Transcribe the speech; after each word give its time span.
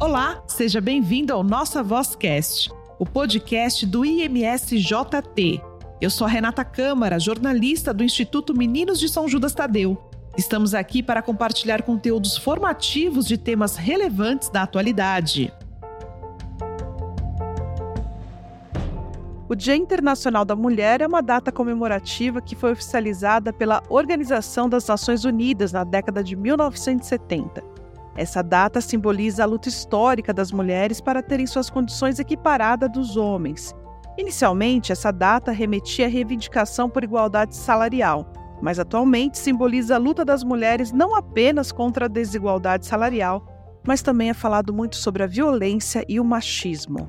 Olá, 0.00 0.42
seja 0.48 0.80
bem-vindo 0.80 1.32
ao 1.32 1.44
Nossa 1.44 1.80
Vozcast, 1.80 2.68
o 2.98 3.06
podcast 3.06 3.86
do 3.86 4.04
IMSJT. 4.04 5.62
Eu 6.00 6.10
sou 6.10 6.26
a 6.26 6.30
Renata 6.30 6.64
Câmara, 6.64 7.20
jornalista 7.20 7.94
do 7.94 8.02
Instituto 8.02 8.56
Meninos 8.56 8.98
de 8.98 9.08
São 9.08 9.28
Judas 9.28 9.54
Tadeu. 9.54 9.96
Estamos 10.36 10.74
aqui 10.74 11.00
para 11.00 11.22
compartilhar 11.22 11.82
conteúdos 11.82 12.36
formativos 12.36 13.24
de 13.24 13.38
temas 13.38 13.76
relevantes 13.76 14.48
da 14.48 14.62
atualidade. 14.62 15.52
O 19.48 19.54
Dia 19.54 19.76
Internacional 19.76 20.44
da 20.44 20.56
Mulher 20.56 21.02
é 21.02 21.06
uma 21.06 21.22
data 21.22 21.52
comemorativa 21.52 22.42
que 22.42 22.56
foi 22.56 22.72
oficializada 22.72 23.52
pela 23.52 23.80
Organização 23.88 24.68
das 24.68 24.88
Nações 24.88 25.24
Unidas 25.24 25.72
na 25.72 25.84
década 25.84 26.24
de 26.24 26.34
1970. 26.34 27.73
Essa 28.16 28.42
data 28.42 28.80
simboliza 28.80 29.42
a 29.42 29.46
luta 29.46 29.68
histórica 29.68 30.32
das 30.32 30.52
mulheres 30.52 31.00
para 31.00 31.22
terem 31.22 31.46
suas 31.46 31.68
condições 31.68 32.18
equiparadas 32.18 32.90
dos 32.90 33.16
homens. 33.16 33.74
Inicialmente, 34.16 34.92
essa 34.92 35.10
data 35.10 35.50
remetia 35.50 36.06
à 36.06 36.08
reivindicação 36.08 36.88
por 36.88 37.02
igualdade 37.02 37.56
salarial, 37.56 38.32
mas 38.62 38.78
atualmente 38.78 39.38
simboliza 39.38 39.96
a 39.96 39.98
luta 39.98 40.24
das 40.24 40.44
mulheres 40.44 40.92
não 40.92 41.16
apenas 41.16 41.72
contra 41.72 42.04
a 42.04 42.08
desigualdade 42.08 42.86
salarial, 42.86 43.44
mas 43.86 44.02
também 44.02 44.30
é 44.30 44.34
falado 44.34 44.72
muito 44.72 44.96
sobre 44.96 45.24
a 45.24 45.26
violência 45.26 46.04
e 46.08 46.20
o 46.20 46.24
machismo. 46.24 47.08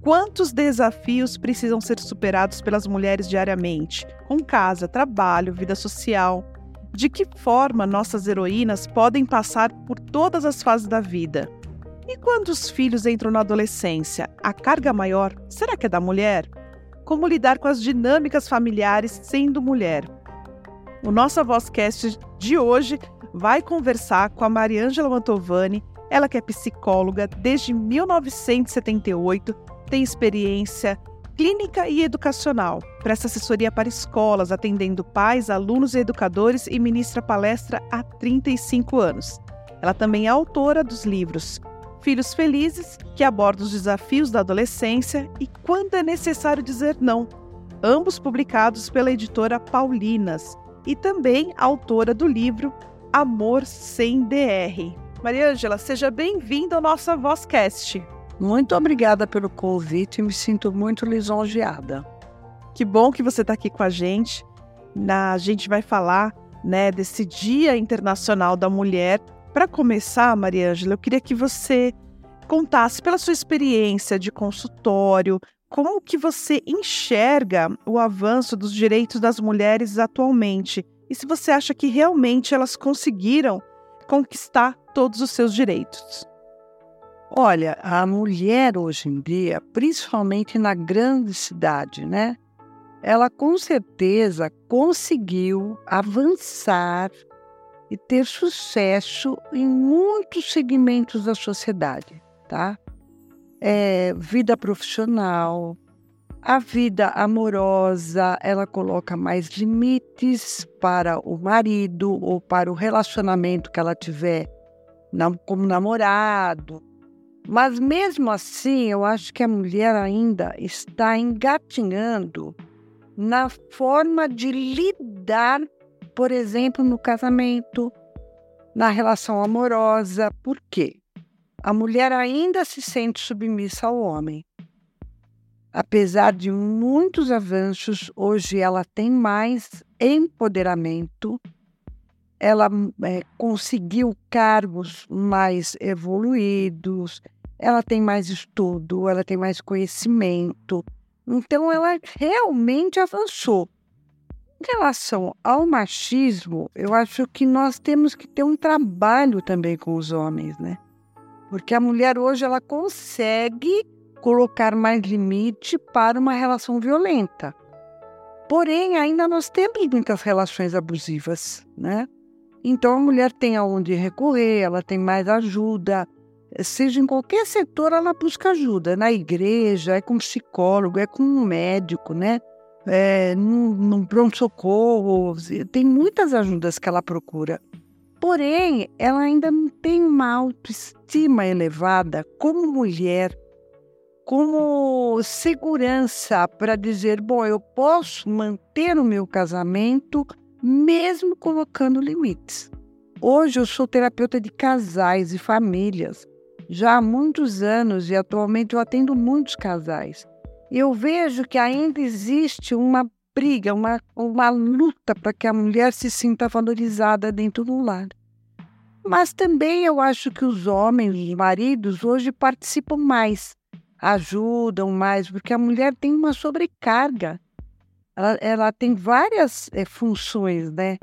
Quantos 0.00 0.52
desafios 0.52 1.36
precisam 1.36 1.80
ser 1.80 2.00
superados 2.00 2.60
pelas 2.60 2.86
mulheres 2.86 3.28
diariamente, 3.28 4.06
com 4.26 4.38
casa, 4.38 4.88
trabalho, 4.88 5.54
vida 5.54 5.74
social, 5.74 6.44
de 6.94 7.08
que 7.08 7.26
forma 7.36 7.86
nossas 7.86 8.28
heroínas 8.28 8.86
podem 8.86 9.26
passar 9.26 9.72
por 9.84 9.98
todas 9.98 10.44
as 10.44 10.62
fases 10.62 10.86
da 10.86 11.00
vida. 11.00 11.50
E 12.06 12.16
quando 12.16 12.48
os 12.48 12.70
filhos 12.70 13.04
entram 13.04 13.32
na 13.32 13.40
adolescência, 13.40 14.30
a 14.42 14.52
carga 14.52 14.92
maior 14.92 15.34
será 15.48 15.76
que 15.76 15.86
é 15.86 15.88
da 15.88 16.00
mulher? 16.00 16.48
Como 17.04 17.26
lidar 17.26 17.58
com 17.58 17.66
as 17.66 17.82
dinâmicas 17.82 18.48
familiares 18.48 19.20
sendo 19.24 19.60
mulher? 19.60 20.04
O 21.04 21.10
nosso 21.10 21.44
Vozcast 21.44 22.18
de 22.38 22.56
hoje 22.56 23.00
vai 23.32 23.60
conversar 23.60 24.30
com 24.30 24.44
a 24.44 24.48
Mariângela 24.48 25.08
Mantovani, 25.08 25.82
ela 26.08 26.28
que 26.28 26.38
é 26.38 26.40
psicóloga 26.40 27.26
desde 27.26 27.74
1978, 27.74 29.52
tem 29.90 30.02
experiência 30.02 30.96
clínica 31.36 31.88
e 31.88 32.02
educacional. 32.02 32.80
Presta 33.02 33.26
assessoria 33.26 33.70
para 33.70 33.88
escolas, 33.88 34.52
atendendo 34.52 35.04
pais, 35.04 35.50
alunos 35.50 35.94
e 35.94 35.98
educadores 35.98 36.66
e 36.66 36.78
ministra 36.78 37.20
palestra 37.20 37.82
há 37.90 38.02
35 38.02 38.98
anos. 38.98 39.40
Ela 39.82 39.94
também 39.94 40.26
é 40.26 40.28
autora 40.28 40.82
dos 40.82 41.04
livros 41.04 41.60
Filhos 42.00 42.34
Felizes, 42.34 42.98
que 43.16 43.24
aborda 43.24 43.62
os 43.62 43.72
desafios 43.72 44.30
da 44.30 44.40
adolescência 44.40 45.30
e 45.40 45.46
quando 45.62 45.94
é 45.94 46.02
necessário 46.02 46.62
dizer 46.62 46.98
não, 47.00 47.26
ambos 47.82 48.18
publicados 48.18 48.90
pela 48.90 49.10
editora 49.10 49.58
Paulinas, 49.58 50.54
e 50.86 50.94
também 50.94 51.54
autora 51.56 52.12
do 52.12 52.26
livro 52.26 52.72
Amor 53.10 53.64
Sem 53.64 54.24
DR. 54.24 54.94
Maria 55.22 55.50
Ângela, 55.50 55.78
seja 55.78 56.10
bem-vinda 56.10 56.76
ao 56.76 56.82
nosso 56.82 57.16
Vozcast. 57.16 58.13
Muito 58.38 58.74
obrigada 58.74 59.26
pelo 59.26 59.48
convite, 59.48 60.20
me 60.20 60.32
sinto 60.32 60.72
muito 60.72 61.06
lisonjeada. 61.06 62.04
Que 62.74 62.84
bom 62.84 63.10
que 63.10 63.22
você 63.22 63.42
está 63.42 63.52
aqui 63.52 63.70
com 63.70 63.82
a 63.82 63.88
gente. 63.88 64.44
A 65.08 65.38
gente 65.38 65.68
vai 65.68 65.82
falar 65.82 66.32
né, 66.64 66.90
desse 66.90 67.24
Dia 67.24 67.76
Internacional 67.76 68.56
da 68.56 68.68
Mulher. 68.68 69.20
Para 69.52 69.68
começar, 69.68 70.34
Maria 70.36 70.72
Ângela, 70.72 70.94
eu 70.94 70.98
queria 70.98 71.20
que 71.20 71.34
você 71.34 71.92
contasse 72.48 73.00
pela 73.00 73.18
sua 73.18 73.32
experiência 73.32 74.18
de 74.18 74.32
consultório, 74.32 75.38
como 75.70 76.00
que 76.00 76.18
você 76.18 76.60
enxerga 76.66 77.70
o 77.86 77.98
avanço 77.98 78.56
dos 78.56 78.72
direitos 78.72 79.20
das 79.20 79.40
mulheres 79.40 79.98
atualmente 79.98 80.84
e 81.08 81.14
se 81.14 81.26
você 81.26 81.50
acha 81.50 81.74
que 81.74 81.86
realmente 81.86 82.54
elas 82.54 82.76
conseguiram 82.76 83.60
conquistar 84.08 84.74
todos 84.94 85.20
os 85.20 85.30
seus 85.30 85.54
direitos. 85.54 86.24
Olha, 87.36 87.76
a 87.82 88.06
mulher 88.06 88.78
hoje 88.78 89.08
em 89.08 89.20
dia, 89.20 89.60
principalmente 89.72 90.56
na 90.56 90.72
grande 90.72 91.34
cidade, 91.34 92.06
né? 92.06 92.36
Ela 93.02 93.28
com 93.28 93.58
certeza 93.58 94.52
conseguiu 94.68 95.76
avançar 95.84 97.10
e 97.90 97.96
ter 97.96 98.24
sucesso 98.24 99.36
em 99.52 99.66
muitos 99.66 100.52
segmentos 100.52 101.24
da 101.24 101.34
sociedade, 101.34 102.22
tá? 102.48 102.78
É, 103.60 104.14
vida 104.16 104.56
profissional, 104.56 105.76
a 106.40 106.60
vida 106.60 107.08
amorosa, 107.08 108.38
ela 108.40 108.64
coloca 108.64 109.16
mais 109.16 109.48
limites 109.48 110.64
para 110.80 111.18
o 111.18 111.36
marido 111.36 112.12
ou 112.12 112.40
para 112.40 112.70
o 112.70 112.74
relacionamento 112.74 113.72
que 113.72 113.80
ela 113.80 113.96
tiver 113.96 114.48
como 115.46 115.66
namorado, 115.66 116.80
mas 117.46 117.78
mesmo 117.78 118.30
assim, 118.30 118.90
eu 118.90 119.04
acho 119.04 119.32
que 119.32 119.42
a 119.42 119.48
mulher 119.48 119.94
ainda 119.94 120.54
está 120.58 121.18
engatinhando 121.18 122.54
na 123.16 123.48
forma 123.48 124.28
de 124.28 124.50
lidar, 124.50 125.60
por 126.14 126.32
exemplo, 126.32 126.82
no 126.84 126.98
casamento, 126.98 127.92
na 128.74 128.88
relação 128.88 129.42
amorosa. 129.42 130.30
Por 130.42 130.58
quê? 130.70 130.96
A 131.62 131.72
mulher 131.72 132.12
ainda 132.12 132.64
se 132.64 132.82
sente 132.82 133.20
submissa 133.20 133.86
ao 133.86 133.98
homem. 133.98 134.44
Apesar 135.72 136.32
de 136.32 136.50
muitos 136.50 137.30
avanços, 137.30 138.10
hoje 138.14 138.58
ela 138.58 138.84
tem 138.84 139.10
mais 139.10 139.82
empoderamento, 140.00 141.40
ela 142.38 142.68
é, 143.02 143.22
conseguiu 143.36 144.14
cargos 144.30 145.06
mais 145.08 145.76
evoluídos, 145.80 147.20
ela 147.64 147.82
tem 147.82 147.98
mais 147.98 148.28
estudo, 148.28 149.08
ela 149.08 149.24
tem 149.24 149.38
mais 149.38 149.58
conhecimento. 149.58 150.84
Então, 151.26 151.72
ela 151.72 151.98
realmente 152.20 153.00
avançou. 153.00 153.66
Em 154.60 154.76
relação 154.76 155.34
ao 155.42 155.66
machismo, 155.66 156.70
eu 156.74 156.92
acho 156.92 157.26
que 157.26 157.46
nós 157.46 157.78
temos 157.78 158.14
que 158.14 158.28
ter 158.28 158.42
um 158.42 158.54
trabalho 158.54 159.40
também 159.40 159.78
com 159.78 159.94
os 159.94 160.12
homens, 160.12 160.58
né? 160.58 160.76
Porque 161.48 161.74
a 161.74 161.80
mulher 161.80 162.18
hoje 162.18 162.44
ela 162.44 162.60
consegue 162.60 163.82
colocar 164.20 164.76
mais 164.76 165.00
limite 165.00 165.78
para 165.78 166.20
uma 166.20 166.34
relação 166.34 166.78
violenta. 166.78 167.54
Porém, 168.46 168.98
ainda 168.98 169.26
nós 169.26 169.48
temos 169.48 169.86
muitas 169.86 170.20
relações 170.20 170.74
abusivas, 170.74 171.66
né? 171.78 172.06
Então 172.62 172.92
a 172.92 173.00
mulher 173.00 173.32
tem 173.32 173.56
aonde 173.56 173.94
recorrer, 173.94 174.60
ela 174.60 174.82
tem 174.82 174.98
mais 174.98 175.28
ajuda, 175.28 176.06
seja 176.62 177.00
em 177.00 177.06
qualquer 177.06 177.46
setor, 177.46 177.92
ela 177.92 178.12
busca 178.12 178.50
ajuda. 178.50 178.96
Na 178.96 179.10
igreja, 179.10 179.96
é 179.96 180.00
com 180.00 180.18
psicólogo, 180.18 180.98
é 180.98 181.06
com 181.06 181.22
um 181.22 181.44
médico, 181.44 182.14
né? 182.14 182.40
É, 182.86 183.34
no, 183.34 183.74
no 183.74 184.06
pronto-socorro, 184.06 185.34
tem 185.72 185.84
muitas 185.84 186.34
ajudas 186.34 186.78
que 186.78 186.88
ela 186.88 187.02
procura. 187.02 187.60
Porém, 188.20 188.88
ela 188.98 189.20
ainda 189.20 189.50
não 189.50 189.68
tem 189.68 190.02
uma 190.02 190.32
autoestima 190.32 191.46
elevada 191.46 192.24
como 192.38 192.66
mulher, 192.66 193.36
como 194.24 195.22
segurança 195.22 196.46
para 196.46 196.76
dizer: 196.76 197.20
bom, 197.20 197.44
eu 197.44 197.58
posso 197.58 198.28
manter 198.28 198.98
o 198.98 199.04
meu 199.04 199.26
casamento 199.26 200.26
mesmo 200.62 201.34
colocando 201.36 202.00
limites. 202.00 202.70
Hoje 203.20 203.58
eu 203.58 203.66
sou 203.66 203.86
terapeuta 203.86 204.40
de 204.40 204.50
casais 204.50 205.32
e 205.32 205.38
famílias 205.38 206.26
já 206.68 206.96
há 206.96 207.02
muitos 207.02 207.62
anos 207.62 208.10
e 208.10 208.16
atualmente 208.16 208.74
eu 208.74 208.80
atendo 208.80 209.14
muitos 209.14 209.54
casais. 209.56 210.26
Eu 210.70 210.92
vejo 210.92 211.44
que 211.44 211.58
ainda 211.58 212.00
existe 212.00 212.74
uma 212.74 213.08
briga, 213.34 213.74
uma, 213.74 214.00
uma 214.14 214.50
luta 214.50 215.14
para 215.14 215.32
que 215.32 215.46
a 215.46 215.52
mulher 215.52 215.92
se 215.92 216.10
sinta 216.10 216.48
valorizada 216.48 217.32
dentro 217.32 217.64
do 217.64 217.80
lar. 217.80 218.08
Mas 219.04 219.32
também 219.32 219.84
eu 219.84 220.00
acho 220.00 220.30
que 220.30 220.44
os 220.44 220.66
homens, 220.66 221.14
os 221.14 221.34
maridos, 221.34 222.02
hoje 222.02 222.32
participam 222.32 222.96
mais, 222.96 223.54
ajudam 224.00 224.90
mais, 224.90 225.30
porque 225.30 225.52
a 225.52 225.58
mulher 225.58 225.94
tem 225.94 226.14
uma 226.14 226.32
sobrecarga. 226.32 227.38
Ela, 228.16 228.38
ela 228.40 228.72
tem 228.72 228.94
várias 228.94 229.68
é, 229.72 229.84
funções, 229.84 230.70
né? 230.70 230.96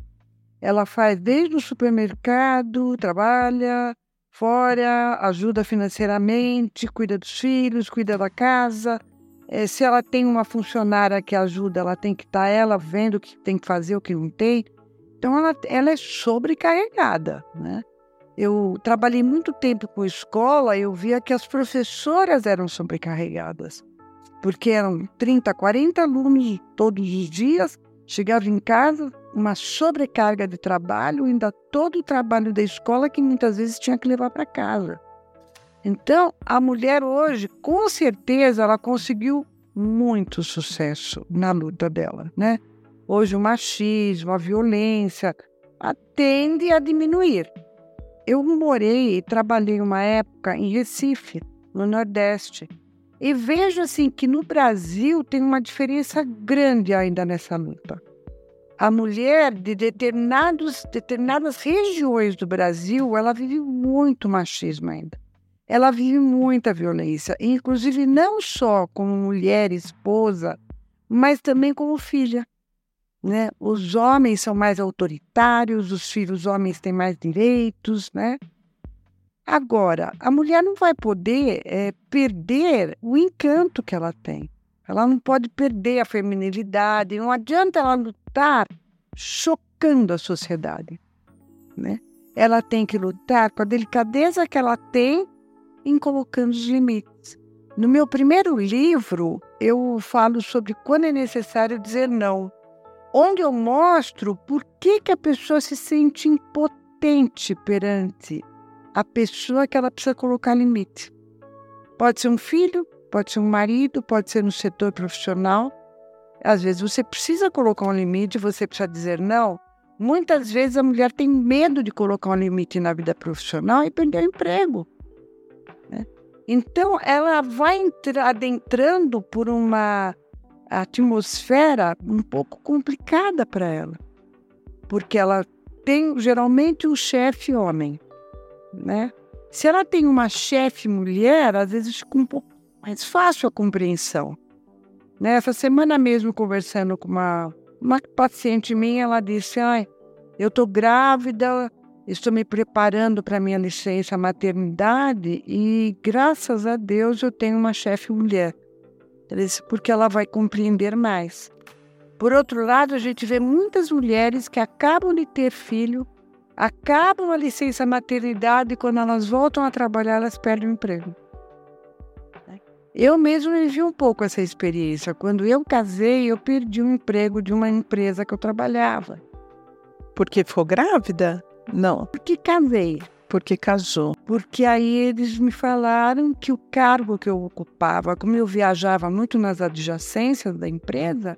Ela 0.59 0.85
faz 0.85 1.19
desde 1.19 1.55
o 1.55 1.61
supermercado, 1.61 2.95
trabalha, 2.97 3.95
fora, 4.31 5.19
ajuda 5.21 5.63
financeiramente, 5.63 6.87
cuida 6.87 7.17
dos 7.17 7.39
filhos, 7.39 7.89
cuida 7.89 8.17
da 8.17 8.29
casa. 8.29 8.99
É, 9.47 9.67
se 9.67 9.83
ela 9.83 10.01
tem 10.01 10.25
uma 10.25 10.43
funcionária 10.43 11.21
que 11.21 11.35
ajuda, 11.35 11.81
ela 11.81 11.95
tem 11.95 12.15
que 12.15 12.23
estar 12.23 12.45
tá 12.45 12.47
ela 12.47 12.77
vendo 12.77 13.15
o 13.15 13.19
que 13.19 13.37
tem 13.37 13.57
que 13.57 13.67
fazer, 13.67 13.95
o 13.95 14.01
que 14.01 14.15
não 14.15 14.29
tem. 14.29 14.65
Então 15.17 15.37
ela, 15.37 15.53
ela 15.67 15.91
é 15.91 15.95
sobrecarregada, 15.95 17.43
né? 17.53 17.83
eu 18.37 18.75
trabalhei 18.83 19.21
muito 19.21 19.53
tempo 19.53 19.87
com 19.87 20.05
escola, 20.05 20.77
eu 20.77 20.93
via 20.93 21.21
que 21.21 21.33
as 21.33 21.45
professoras 21.45 22.47
eram 22.47 22.67
sobrecarregadas, 22.67 23.83
porque 24.41 24.71
eram 24.71 25.05
30, 25.17 25.53
40 25.53 26.01
alunos 26.01 26.59
todos 26.75 27.03
os 27.05 27.29
dias, 27.29 27.77
chegava 28.07 28.49
em 28.49 28.57
casa, 28.57 29.11
uma 29.33 29.55
sobrecarga 29.55 30.47
de 30.47 30.57
trabalho, 30.57 31.25
ainda 31.25 31.51
todo 31.71 31.99
o 31.99 32.03
trabalho 32.03 32.53
da 32.53 32.61
escola 32.61 33.09
que 33.09 33.21
muitas 33.21 33.57
vezes 33.57 33.79
tinha 33.79 33.97
que 33.97 34.07
levar 34.07 34.29
para 34.29 34.45
casa. 34.45 34.99
Então, 35.83 36.33
a 36.45 36.61
mulher 36.61 37.03
hoje, 37.03 37.47
com 37.47 37.89
certeza, 37.89 38.63
ela 38.63 38.77
conseguiu 38.77 39.45
muito 39.73 40.43
sucesso 40.43 41.25
na 41.29 41.51
luta 41.51 41.89
dela, 41.89 42.31
né? 42.37 42.59
Hoje 43.07 43.35
o 43.35 43.39
machismo, 43.39 44.31
a 44.31 44.37
violência 44.37 45.35
tende 46.15 46.71
a 46.71 46.79
diminuir. 46.79 47.51
Eu 48.27 48.43
morei 48.43 49.17
e 49.17 49.21
trabalhei 49.21 49.81
uma 49.81 50.01
época 50.01 50.55
em 50.55 50.71
Recife, 50.71 51.41
no 51.73 51.87
Nordeste, 51.87 52.69
e 53.19 53.33
vejo 53.33 53.81
assim 53.81 54.09
que 54.09 54.27
no 54.27 54.43
Brasil 54.43 55.23
tem 55.23 55.41
uma 55.41 55.59
diferença 55.59 56.23
grande 56.23 56.93
ainda 56.93 57.25
nessa 57.25 57.55
luta. 57.55 58.01
A 58.81 58.89
mulher 58.89 59.53
de 59.53 59.75
determinados, 59.75 60.83
determinadas 60.91 61.61
regiões 61.61 62.35
do 62.35 62.47
Brasil, 62.47 63.15
ela 63.15 63.31
vive 63.31 63.59
muito 63.59 64.27
machismo 64.27 64.89
ainda. 64.89 65.19
Ela 65.67 65.91
vive 65.91 66.17
muita 66.17 66.73
violência, 66.73 67.37
inclusive 67.39 68.07
não 68.07 68.41
só 68.41 68.87
como 68.87 69.15
mulher, 69.15 69.71
esposa, 69.71 70.59
mas 71.07 71.39
também 71.39 71.75
como 71.75 71.95
filha. 71.99 72.43
Né? 73.21 73.51
Os 73.59 73.93
homens 73.93 74.41
são 74.41 74.55
mais 74.55 74.79
autoritários, 74.79 75.91
os 75.91 76.11
filhos 76.11 76.47
homens 76.47 76.79
têm 76.79 76.91
mais 76.91 77.15
direitos, 77.15 78.09
né? 78.11 78.39
Agora, 79.45 80.11
a 80.19 80.31
mulher 80.31 80.63
não 80.63 80.73
vai 80.73 80.95
poder 80.95 81.61
é, 81.65 81.93
perder 82.09 82.97
o 82.99 83.15
encanto 83.15 83.83
que 83.83 83.93
ela 83.93 84.11
tem. 84.11 84.49
Ela 84.87 85.05
não 85.07 85.19
pode 85.19 85.49
perder 85.49 85.99
a 85.99 86.05
feminilidade, 86.05 87.19
não 87.19 87.31
adianta 87.31 87.79
ela 87.79 87.95
lutar 87.95 88.67
chocando 89.15 90.13
a 90.13 90.17
sociedade, 90.17 90.99
né? 91.77 91.99
Ela 92.35 92.61
tem 92.61 92.85
que 92.85 92.97
lutar 92.97 93.51
com 93.51 93.61
a 93.61 93.65
delicadeza 93.65 94.47
que 94.47 94.57
ela 94.57 94.77
tem 94.77 95.27
em 95.85 95.99
colocando 95.99 96.51
os 96.51 96.65
limites. 96.65 97.37
No 97.77 97.87
meu 97.87 98.07
primeiro 98.07 98.57
livro, 98.57 99.41
eu 99.59 99.97
falo 99.99 100.41
sobre 100.41 100.73
quando 100.85 101.05
é 101.05 101.11
necessário 101.11 101.79
dizer 101.79 102.07
não 102.07 102.51
onde 103.13 103.41
eu 103.41 103.51
mostro 103.51 104.35
por 104.35 104.63
que, 104.79 105.01
que 105.01 105.11
a 105.11 105.17
pessoa 105.17 105.59
se 105.59 105.75
sente 105.75 106.27
impotente 106.27 107.55
perante 107.55 108.41
a 108.93 109.03
pessoa 109.03 109.67
que 109.67 109.77
ela 109.77 109.91
precisa 109.91 110.15
colocar 110.15 110.55
limite. 110.55 111.11
Pode 111.97 112.21
ser 112.21 112.29
um 112.29 112.37
filho, 112.37 112.85
pode 113.11 113.31
ser 113.31 113.39
um 113.39 113.49
marido, 113.49 114.01
pode 114.01 114.31
ser 114.31 114.43
no 114.43 114.51
setor 114.51 114.91
profissional. 114.91 115.71
Às 116.43 116.63
vezes 116.63 116.81
você 116.81 117.03
precisa 117.03 117.51
colocar 117.51 117.85
um 117.85 117.93
limite, 117.93 118.37
você 118.37 118.65
precisa 118.65 118.87
dizer 118.87 119.19
não. 119.19 119.59
Muitas 119.99 120.51
vezes 120.51 120.77
a 120.77 120.81
mulher 120.81 121.11
tem 121.11 121.27
medo 121.27 121.83
de 121.83 121.91
colocar 121.91 122.31
um 122.31 122.35
limite 122.35 122.79
na 122.79 122.93
vida 122.93 123.13
profissional 123.13 123.83
e 123.83 123.91
perder 123.91 124.23
o 124.23 124.25
emprego. 124.25 124.87
Né? 125.89 126.05
Então 126.47 126.97
ela 127.03 127.41
vai 127.41 127.79
adentrando 128.23 129.21
por 129.21 129.47
uma 129.47 130.15
atmosfera 130.69 131.95
um 132.03 132.23
pouco 132.23 132.59
complicada 132.61 133.45
para 133.45 133.67
ela, 133.67 133.99
porque 134.87 135.17
ela 135.17 135.45
tem 135.83 136.17
geralmente 136.17 136.87
um 136.87 136.95
chefe 136.95 137.53
homem, 137.53 137.99
né? 138.73 139.11
Se 139.51 139.67
ela 139.67 139.83
tem 139.83 140.07
uma 140.07 140.29
chefe 140.29 140.87
mulher, 140.87 141.57
às 141.57 141.71
vezes 141.71 141.97
fica 141.97 142.17
um 142.17 142.25
pouco 142.25 142.50
mais 142.81 143.03
fácil 143.03 143.47
a 143.47 143.51
compreensão. 143.51 144.37
Né? 145.19 145.33
Essa 145.33 145.53
semana 145.53 145.97
mesmo, 145.97 146.33
conversando 146.33 146.97
com 146.97 147.07
uma, 147.07 147.53
uma 147.79 147.99
paciente 148.15 148.73
minha, 148.73 149.03
ela 149.03 149.19
disse: 149.19 149.59
Ai, 149.59 149.87
eu 150.39 150.47
estou 150.47 150.65
grávida, 150.65 151.71
estou 152.07 152.33
me 152.33 152.43
preparando 152.43 153.21
para 153.21 153.39
minha 153.39 153.57
licença 153.57 154.17
maternidade 154.17 155.43
e, 155.45 155.95
graças 156.03 156.65
a 156.65 156.75
Deus, 156.75 157.21
eu 157.21 157.31
tenho 157.31 157.57
uma 157.57 157.73
chefe 157.73 158.11
mulher 158.11 158.55
porque 159.67 159.91
ela 159.91 160.07
vai 160.07 160.25
compreender 160.25 160.95
mais. 160.95 161.51
Por 162.17 162.33
outro 162.33 162.65
lado, 162.65 162.93
a 162.93 162.99
gente 162.99 163.25
vê 163.25 163.39
muitas 163.39 163.89
mulheres 163.89 164.47
que 164.47 164.59
acabam 164.59 165.13
de 165.13 165.25
ter 165.25 165.51
filho, 165.51 166.05
acabam 166.55 167.31
a 167.31 167.37
licença 167.37 167.85
maternidade 167.85 168.73
e 168.73 168.77
quando 168.77 168.99
elas 168.99 169.27
voltam 169.27 169.63
a 169.63 169.71
trabalhar, 169.71 170.17
elas 170.17 170.37
perdem 170.37 170.69
o 170.69 170.73
emprego. 170.73 171.15
Eu 172.93 173.17
mesmo 173.17 173.53
vivi 173.53 173.81
um 173.81 173.91
pouco 173.91 174.23
essa 174.23 174.41
experiência. 174.41 175.13
Quando 175.13 175.45
eu 175.45 175.63
casei, 175.63 176.25
eu 176.25 176.37
perdi 176.37 176.81
um 176.81 176.95
emprego 176.95 177.41
de 177.41 177.53
uma 177.53 177.69
empresa 177.69 178.25
que 178.25 178.33
eu 178.33 178.37
trabalhava. 178.37 179.21
Porque 180.13 180.43
ficou 180.43 180.65
grávida? 180.65 181.41
Não. 181.73 182.05
Porque 182.05 182.35
casei. 182.35 183.01
Porque 183.29 183.55
casou. 183.55 184.13
Porque 184.25 184.65
aí 184.65 185.07
eles 185.07 185.39
me 185.39 185.51
falaram 185.51 186.33
que 186.33 186.51
o 186.51 186.57
cargo 186.57 187.17
que 187.17 187.29
eu 187.29 187.41
ocupava, 187.41 188.13
como 188.13 188.35
eu 188.35 188.45
viajava 188.45 189.09
muito 189.09 189.39
nas 189.39 189.61
adjacências 189.61 190.57
da 190.57 190.67
empresa, 190.67 191.37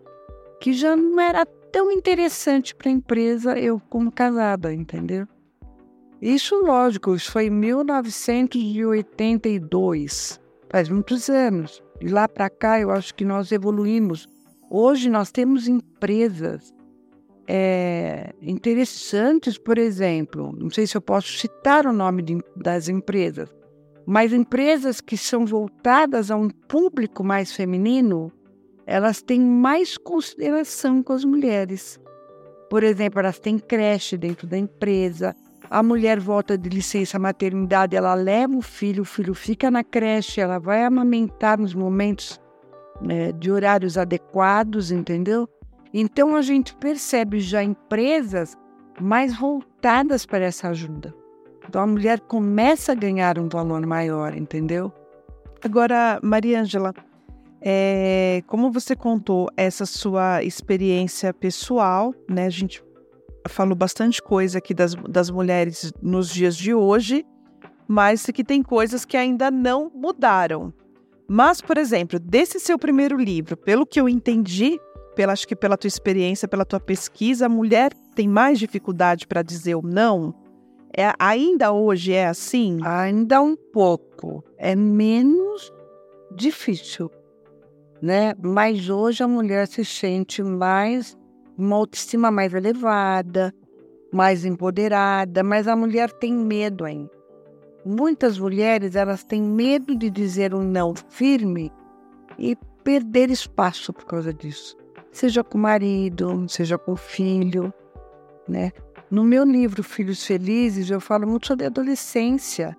que 0.60 0.74
já 0.74 0.96
não 0.96 1.20
era 1.20 1.46
tão 1.46 1.92
interessante 1.92 2.74
para 2.74 2.90
a 2.90 2.94
empresa 2.94 3.60
eu 3.60 3.80
como 3.90 4.12
casada, 4.12 4.74
entendeu? 4.74 5.28
Isso, 6.20 6.56
lógico, 6.66 7.14
isso 7.14 7.32
foi 7.32 7.46
em 7.46 7.52
1982, 7.52 10.42
faz 10.74 10.90
muitos 10.90 11.30
anos. 11.30 11.84
De 12.02 12.08
lá 12.08 12.28
para 12.28 12.50
cá, 12.50 12.80
eu 12.80 12.90
acho 12.90 13.14
que 13.14 13.24
nós 13.24 13.52
evoluímos. 13.52 14.28
Hoje 14.72 15.08
nós 15.08 15.32
temos 15.32 15.68
empresas 15.68 16.74
é, 17.48 18.34
interessantes, 18.42 19.56
por 19.56 19.78
exemplo, 19.78 20.52
não 20.58 20.72
sei 20.72 20.88
se 20.88 20.98
eu 20.98 21.02
posso 21.02 21.32
citar 21.34 21.86
o 21.86 21.94
nome 21.94 22.24
de, 22.24 22.40
das 22.56 22.90
empresas, 22.90 23.54
mas 24.04 24.34
empresas 24.34 25.00
que 25.00 25.16
são 25.16 25.46
voltadas 25.46 26.32
a 26.32 26.36
um 26.36 26.50
público 26.50 27.24
mais 27.24 27.52
feminino, 27.52 28.32
elas 28.88 29.22
têm 29.22 29.42
mais 29.42 29.96
consideração 29.96 31.04
com 31.04 31.14
as 31.14 31.24
mulheres. 31.24 32.00
Por 32.68 32.82
exemplo, 32.82 33.20
elas 33.20 33.38
têm 33.38 33.60
creche 33.60 34.18
dentro 34.18 34.48
da 34.48 34.58
empresa, 34.58 35.36
a 35.74 35.82
mulher 35.82 36.20
volta 36.20 36.56
de 36.56 36.70
licença 36.70 37.18
maternidade, 37.18 37.96
ela 37.96 38.14
leva 38.14 38.56
o 38.56 38.62
filho, 38.62 39.02
o 39.02 39.06
filho 39.06 39.34
fica 39.34 39.72
na 39.72 39.84
creche, 39.84 40.40
ela 40.40 40.60
vai 40.60 40.84
amamentar 40.84 41.60
nos 41.60 41.74
momentos 41.74 42.40
é, 43.10 43.32
de 43.32 43.52
horários 43.52 43.98
adequados, 43.98 44.92
entendeu? 44.92 45.50
Então 45.92 46.36
a 46.36 46.44
gente 46.44 46.76
percebe 46.76 47.40
já 47.40 47.64
empresas 47.64 48.56
mais 49.02 49.36
voltadas 49.36 50.28
para 50.28 50.46
essa 50.46 50.68
ajuda. 50.68 51.12
Então 51.68 51.82
a 51.82 51.88
mulher 51.88 52.20
começa 52.20 52.92
a 52.92 52.96
ganhar 52.96 53.40
um 53.40 53.50
valor 53.50 53.84
maior, 53.84 54.38
entendeu? 54.38 54.94
Agora, 55.64 56.20
Maria 56.22 56.62
Ângela, 56.62 56.94
é, 57.60 58.44
como 58.46 58.72
você 58.72 58.96
contou 58.96 59.50
essa 59.58 59.88
sua 59.88 60.44
experiência 60.44 61.34
pessoal, 61.34 62.14
né? 62.30 62.46
A 62.46 62.52
gente 62.52 62.83
falou 63.48 63.76
bastante 63.76 64.22
coisa 64.22 64.58
aqui 64.58 64.74
das, 64.74 64.96
das 64.96 65.30
mulheres 65.30 65.92
nos 66.02 66.30
dias 66.30 66.56
de 66.56 66.74
hoje, 66.74 67.26
mas 67.88 68.26
que 68.26 68.44
tem 68.44 68.64
coisas 68.64 69.06
que 69.06 69.18
ainda 69.18 69.52
não 69.52 69.92
mudaram. 69.94 70.74
Mas, 71.28 71.62
por 71.62 71.78
exemplo, 71.78 72.20
desse 72.20 72.60
seu 72.60 72.78
primeiro 72.78 73.18
livro, 73.18 73.56
pelo 73.56 73.86
que 73.86 74.00
eu 74.00 74.10
entendi, 74.10 74.80
pela, 75.16 75.34
acho 75.34 75.48
que 75.48 75.56
pela 75.56 75.78
tua 75.78 75.88
experiência, 75.88 76.48
pela 76.48 76.66
tua 76.66 76.80
pesquisa, 76.80 77.46
a 77.46 77.50
mulher 77.50 77.94
tem 78.16 78.28
mais 78.28 78.60
dificuldade 78.60 79.28
para 79.28 79.42
dizer 79.42 79.76
o 79.76 79.82
não? 79.82 80.34
É, 80.96 81.12
ainda 81.18 81.72
hoje 81.72 82.14
é 82.14 82.28
assim? 82.28 82.78
Ainda 82.84 83.42
um 83.42 83.56
pouco. 83.56 84.44
É 84.58 84.76
menos 84.76 85.74
difícil, 86.36 87.10
né? 88.02 88.34
Mas 88.42 88.90
hoje 88.90 89.24
a 89.24 89.28
mulher 89.28 89.68
se 89.68 89.84
sente 89.84 90.44
mais, 90.44 91.18
uma 91.58 91.76
autoestima 91.76 92.32
mais 92.32 92.54
elevada, 92.54 93.54
mais 94.12 94.46
empoderada, 94.46 95.44
mas 95.44 95.68
a 95.68 95.76
mulher 95.76 96.12
tem 96.12 96.34
medo 96.34 96.86
ainda. 96.86 97.12
Muitas 97.86 98.38
mulheres, 98.38 98.96
elas 98.96 99.24
têm 99.24 99.42
medo 99.42 99.96
de 99.96 100.10
dizer 100.10 100.54
um 100.54 100.64
não 100.64 100.94
firme 101.10 101.72
e 102.40 102.56
perder 102.84 103.30
espaço 103.30 103.92
por 103.92 104.06
causa 104.06 104.34
disso 104.34 104.78
seja 105.14 105.44
com 105.44 105.58
o 105.58 105.62
marido, 105.62 106.46
seja 106.50 106.78
com 106.78 106.94
o 106.94 106.98
filho, 106.98 107.72
né? 108.50 108.72
No 109.10 109.24
meu 109.24 109.46
livro 109.46 109.84
Filhos 109.84 110.26
Felizes, 110.26 110.90
eu 110.90 111.00
falo 111.00 111.28
muito 111.28 111.46
sobre 111.46 111.68
adolescência. 111.68 112.76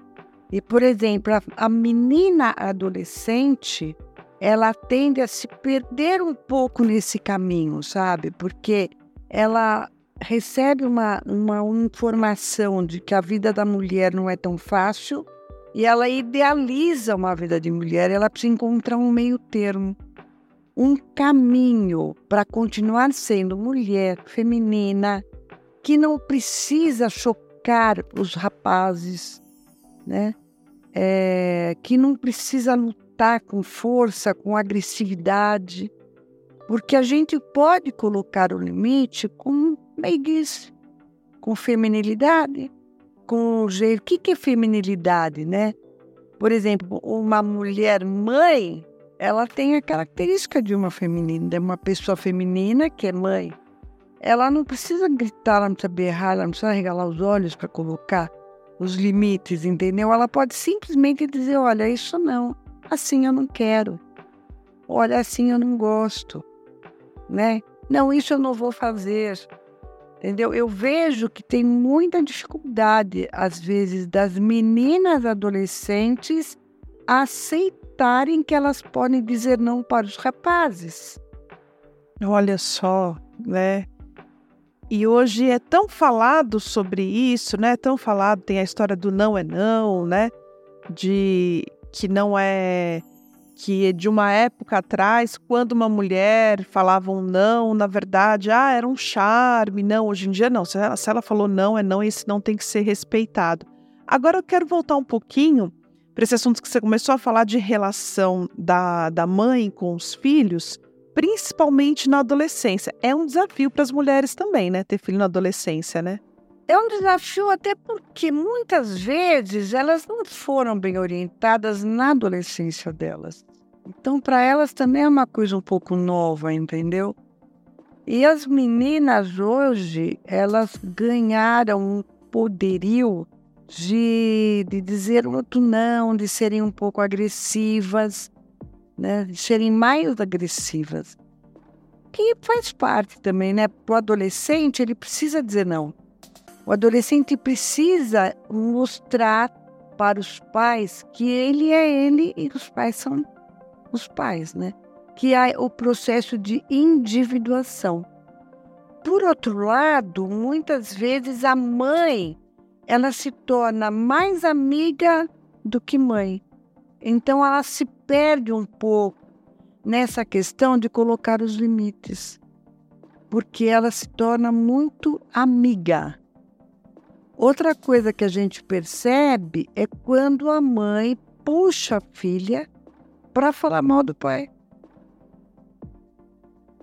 E, 0.51 0.61
por 0.61 0.83
exemplo, 0.83 1.33
a, 1.33 1.41
a 1.57 1.69
menina 1.69 2.53
adolescente, 2.57 3.97
ela 4.45 4.75
tende 4.75 5.23
a 5.23 5.27
se 5.27 5.49
perder 5.49 6.21
um 6.21 6.35
pouco 6.35 6.85
nesse 6.85 7.19
caminho, 7.19 7.83
sabe? 7.83 8.31
Porque 8.31 8.91
ela 9.31 9.89
recebe 10.21 10.85
uma, 10.85 11.23
uma 11.25 11.63
informação 11.83 12.85
de 12.85 13.01
que 13.01 13.15
a 13.15 13.23
vida 13.23 13.55
da 13.55 13.65
mulher 13.65 14.13
não 14.13 14.29
é 14.29 14.37
tão 14.37 14.59
fácil 14.59 15.25
e 15.75 15.87
ela 15.87 16.11
idealiza 16.11 17.17
uma 17.17 17.35
vida 17.35 17.59
de 17.59 17.71
mulher, 17.71 18.11
ela 18.11 18.29
precisa 18.29 18.53
encontrar 18.53 18.99
um 18.99 19.11
meio 19.11 19.39
termo, 19.39 19.97
um 20.77 20.95
caminho 20.95 22.15
para 22.29 22.45
continuar 22.45 23.15
sendo 23.15 23.57
mulher 23.57 24.19
feminina, 24.27 25.25
que 25.83 25.97
não 25.97 26.19
precisa 26.19 27.09
chocar 27.09 27.97
os 28.15 28.35
rapazes, 28.35 29.43
né? 30.07 30.35
É, 30.93 31.75
que 31.83 31.97
não 31.97 32.15
precisa 32.15 32.75
lutar 32.75 33.04
com 33.41 33.63
força, 33.63 34.35
com 34.35 34.57
agressividade, 34.57 35.91
porque 36.67 36.97
a 36.97 37.03
gente 37.03 37.39
pode 37.53 37.93
colocar 37.93 38.53
o 38.53 38.59
limite 38.59 39.29
com 39.29 39.77
meiguice, 39.97 40.73
com 41.41 41.55
feminilidade, 41.55 42.71
com 43.27 43.69
jeito. 43.69 44.01
O 44.01 44.03
que, 44.03 44.19
que 44.19 44.31
é 44.33 44.37
feminilidade, 44.37 45.45
né? 45.45 45.75
Por 46.39 46.53
exemplo, 46.53 47.01
uma 47.03 47.43
mulher 47.43 48.05
mãe, 48.05 48.85
ela 49.19 49.47
tem 49.47 49.77
a 49.77 49.83
característica 49.83 50.61
de 50.61 50.75
uma 50.75 50.91
feminina, 50.91 51.49
de 51.49 51.59
uma 51.59 51.77
pessoa 51.77 52.17
feminina 52.17 52.91
que 52.91 53.07
é 53.07 53.13
mãe. 53.13 53.53
Ela 54.21 54.51
não 54.51 54.65
precisa 54.65 55.09
gritar, 55.09 55.57
ela 55.57 55.69
não 55.69 55.75
precisa 55.75 55.93
berrar, 55.93 56.33
ela 56.33 56.45
não 56.45 56.51
precisa 56.51 56.73
regalar 56.73 57.07
os 57.07 57.21
olhos 57.21 57.55
para 57.55 57.69
colocar 57.69 58.31
os 58.79 58.95
limites, 58.97 59.65
entendeu? 59.65 60.13
Ela 60.13 60.27
pode 60.27 60.55
simplesmente 60.55 61.27
dizer: 61.27 61.57
olha, 61.57 61.89
isso 61.89 62.19
não, 62.19 62.57
assim 62.95 63.27
eu 63.27 63.33
não 63.33 63.47
quero, 63.47 64.01
olha, 64.89 65.19
assim 65.19 65.51
eu 65.51 65.59
não 65.59 65.77
gosto, 65.77 66.43
né? 67.29 67.61
Não, 67.89 68.13
isso 68.13 68.33
eu 68.33 68.39
não 68.39 68.55
vou 68.55 68.73
fazer. 68.73 69.39
Entendeu? 70.19 70.55
Eu 70.55 70.67
vejo 70.67 71.29
que 71.29 71.43
tem 71.43 71.63
muita 71.63 72.23
dificuldade, 72.23 73.29
às 73.31 73.59
vezes, 73.61 74.07
das 74.07 74.39
meninas 74.39 75.27
adolescentes 75.27 76.57
aceitarem 77.07 78.43
que 78.43 78.55
elas 78.55 78.81
podem 78.81 79.23
dizer 79.23 79.59
não 79.59 79.83
para 79.83 80.07
os 80.07 80.17
rapazes. 80.17 81.19
Olha 82.25 82.57
só, 82.57 83.17
né? 83.39 83.85
E 84.91 85.07
hoje 85.07 85.51
é 85.51 85.59
tão 85.59 85.89
falado 85.89 86.59
sobre 86.59 87.03
isso, 87.03 87.61
né? 87.61 87.77
Tão 87.77 87.99
falado, 87.99 88.41
tem 88.41 88.59
a 88.59 88.63
história 88.63 88.97
do 88.97 89.13
não 89.13 89.37
é 89.37 89.43
não, 89.43 90.07
né? 90.07 90.31
De 90.89 91.67
que 91.95 92.09
não 92.09 92.37
é 92.37 93.01
que 93.55 93.93
de 93.93 94.09
uma 94.09 94.33
época 94.33 94.79
atrás, 94.79 95.39
quando 95.39 95.71
uma 95.71 95.89
mulher 95.89 96.65
falava 96.65 97.13
um 97.13 97.23
não, 97.23 97.73
na 97.73 97.87
verdade, 97.87 98.51
ah, 98.51 98.73
era 98.73 98.87
um 98.87 98.97
charme, 98.97 99.81
não, 99.81 100.09
hoje 100.09 100.29
em 100.29 100.33
dia 100.33 100.51
não. 100.51 100.65
Se 100.65 100.77
ela, 100.77 100.97
se 100.97 101.09
ela 101.09 101.23
falou 101.23 101.47
não, 101.47 101.79
é 101.79 101.83
não, 101.85 102.03
e 102.03 102.09
esse 102.09 102.27
não 102.27 102.41
tem 102.41 102.57
que 102.57 102.65
ser 102.65 102.81
respeitado. 102.81 103.65
Agora 104.05 104.39
eu 104.39 104.43
quero 104.43 104.67
voltar 104.67 104.97
um 104.97 105.05
pouquinho 105.05 105.73
para 106.17 106.25
esse 106.25 106.35
assunto 106.35 106.61
que 106.61 106.69
você 106.69 106.81
começou 106.81 107.15
a 107.15 107.19
falar 107.19 107.45
de 107.45 107.59
relação 107.59 108.49
da, 108.59 109.09
da 109.09 109.25
mãe 109.25 109.71
com 109.71 109.95
os 109.95 110.15
filhos, 110.15 110.77
principalmente 111.15 112.11
na 112.11 112.19
adolescência. 112.19 112.93
É 113.01 113.15
um 113.15 113.25
desafio 113.25 113.71
para 113.71 113.85
as 113.85 113.93
mulheres 113.93 114.35
também, 114.35 114.69
né? 114.69 114.83
Ter 114.83 114.99
filho 114.99 115.19
na 115.19 115.27
adolescência, 115.27 116.03
né? 116.03 116.19
É 116.67 116.79
um 116.79 116.89
desafio 116.89 117.51
até 117.51 117.75
porque 117.75 118.33
muitas 118.33 118.99
vezes 118.99 119.75
elas 119.75 120.07
não 120.07 120.25
foram 120.25 120.79
bem 120.79 120.99
orientadas 120.99 121.85
na 121.85 122.11
adolescência 122.11 122.91
delas. 122.91 123.45
Então, 123.87 124.19
para 124.19 124.41
elas 124.41 124.73
também 124.73 125.03
é 125.03 125.09
uma 125.09 125.27
coisa 125.27 125.57
um 125.57 125.61
pouco 125.61 125.95
nova, 125.95 126.53
entendeu? 126.55 127.15
E 128.07 128.25
as 128.25 128.47
meninas 128.47 129.39
hoje, 129.39 130.19
elas 130.25 130.75
ganharam 130.83 131.81
um 131.81 132.03
poderio 132.31 133.27
de, 133.67 134.65
de 134.69 134.81
dizer 134.81 135.27
outro 135.27 135.61
não, 135.61 136.17
de 136.17 136.27
serem 136.27 136.63
um 136.63 136.71
pouco 136.71 137.01
agressivas, 137.03 138.31
né? 138.97 139.25
de 139.25 139.37
serem 139.37 139.71
mais 139.71 140.19
agressivas. 140.19 141.17
Que 142.11 142.35
faz 142.41 142.73
parte 142.73 143.21
também, 143.21 143.53
né? 143.53 143.69
Para 143.69 143.95
o 143.95 143.97
adolescente, 143.97 144.81
ele 144.81 144.95
precisa 144.95 145.43
dizer 145.43 145.67
não. 145.67 145.93
O 146.67 146.73
adolescente 146.73 147.37
precisa 147.37 148.35
mostrar 148.51 149.51
para 149.99 150.19
os 150.19 150.41
pais 150.41 151.05
que 151.13 151.29
ele 151.29 151.71
é 151.71 152.07
ele 152.07 152.33
e 152.37 152.49
os 152.55 152.69
pais 152.69 152.97
são 152.97 153.25
os 153.93 154.09
pais, 154.09 154.55
né? 154.55 154.73
Que 155.15 155.35
há 155.35 155.53
o 155.59 155.69
processo 155.71 156.37
de 156.39 156.65
individuação. 156.71 158.05
Por 159.05 159.23
outro 159.23 159.59
lado, 159.59 160.27
muitas 160.27 160.95
vezes 160.95 161.45
a 161.45 161.55
mãe 161.55 162.39
ela 162.87 163.13
se 163.13 163.31
torna 163.31 163.91
mais 163.91 164.45
amiga 164.45 165.29
do 165.65 165.81
que 165.81 165.99
mãe. 165.99 166.43
Então 167.01 167.45
ela 167.45 167.63
se 167.63 167.85
perde 167.85 168.53
um 168.53 168.65
pouco 168.65 169.19
nessa 169.85 170.25
questão 170.25 170.79
de 170.79 170.89
colocar 170.89 171.43
os 171.43 171.55
limites, 171.55 172.41
porque 173.29 173.67
ela 173.67 173.91
se 173.91 174.09
torna 174.09 174.51
muito 174.51 175.21
amiga. 175.33 176.19
Outra 177.37 177.75
coisa 177.75 178.13
que 178.13 178.25
a 178.25 178.29
gente 178.29 178.63
percebe 178.63 179.69
é 179.75 179.87
quando 179.87 180.49
a 180.49 180.61
mãe 180.61 181.19
puxa 181.45 181.99
a 181.99 182.03
filha 182.13 182.69
para 183.33 183.53
falar 183.53 183.83
mal 183.83 184.03
do 184.03 184.15
pai. 184.15 184.49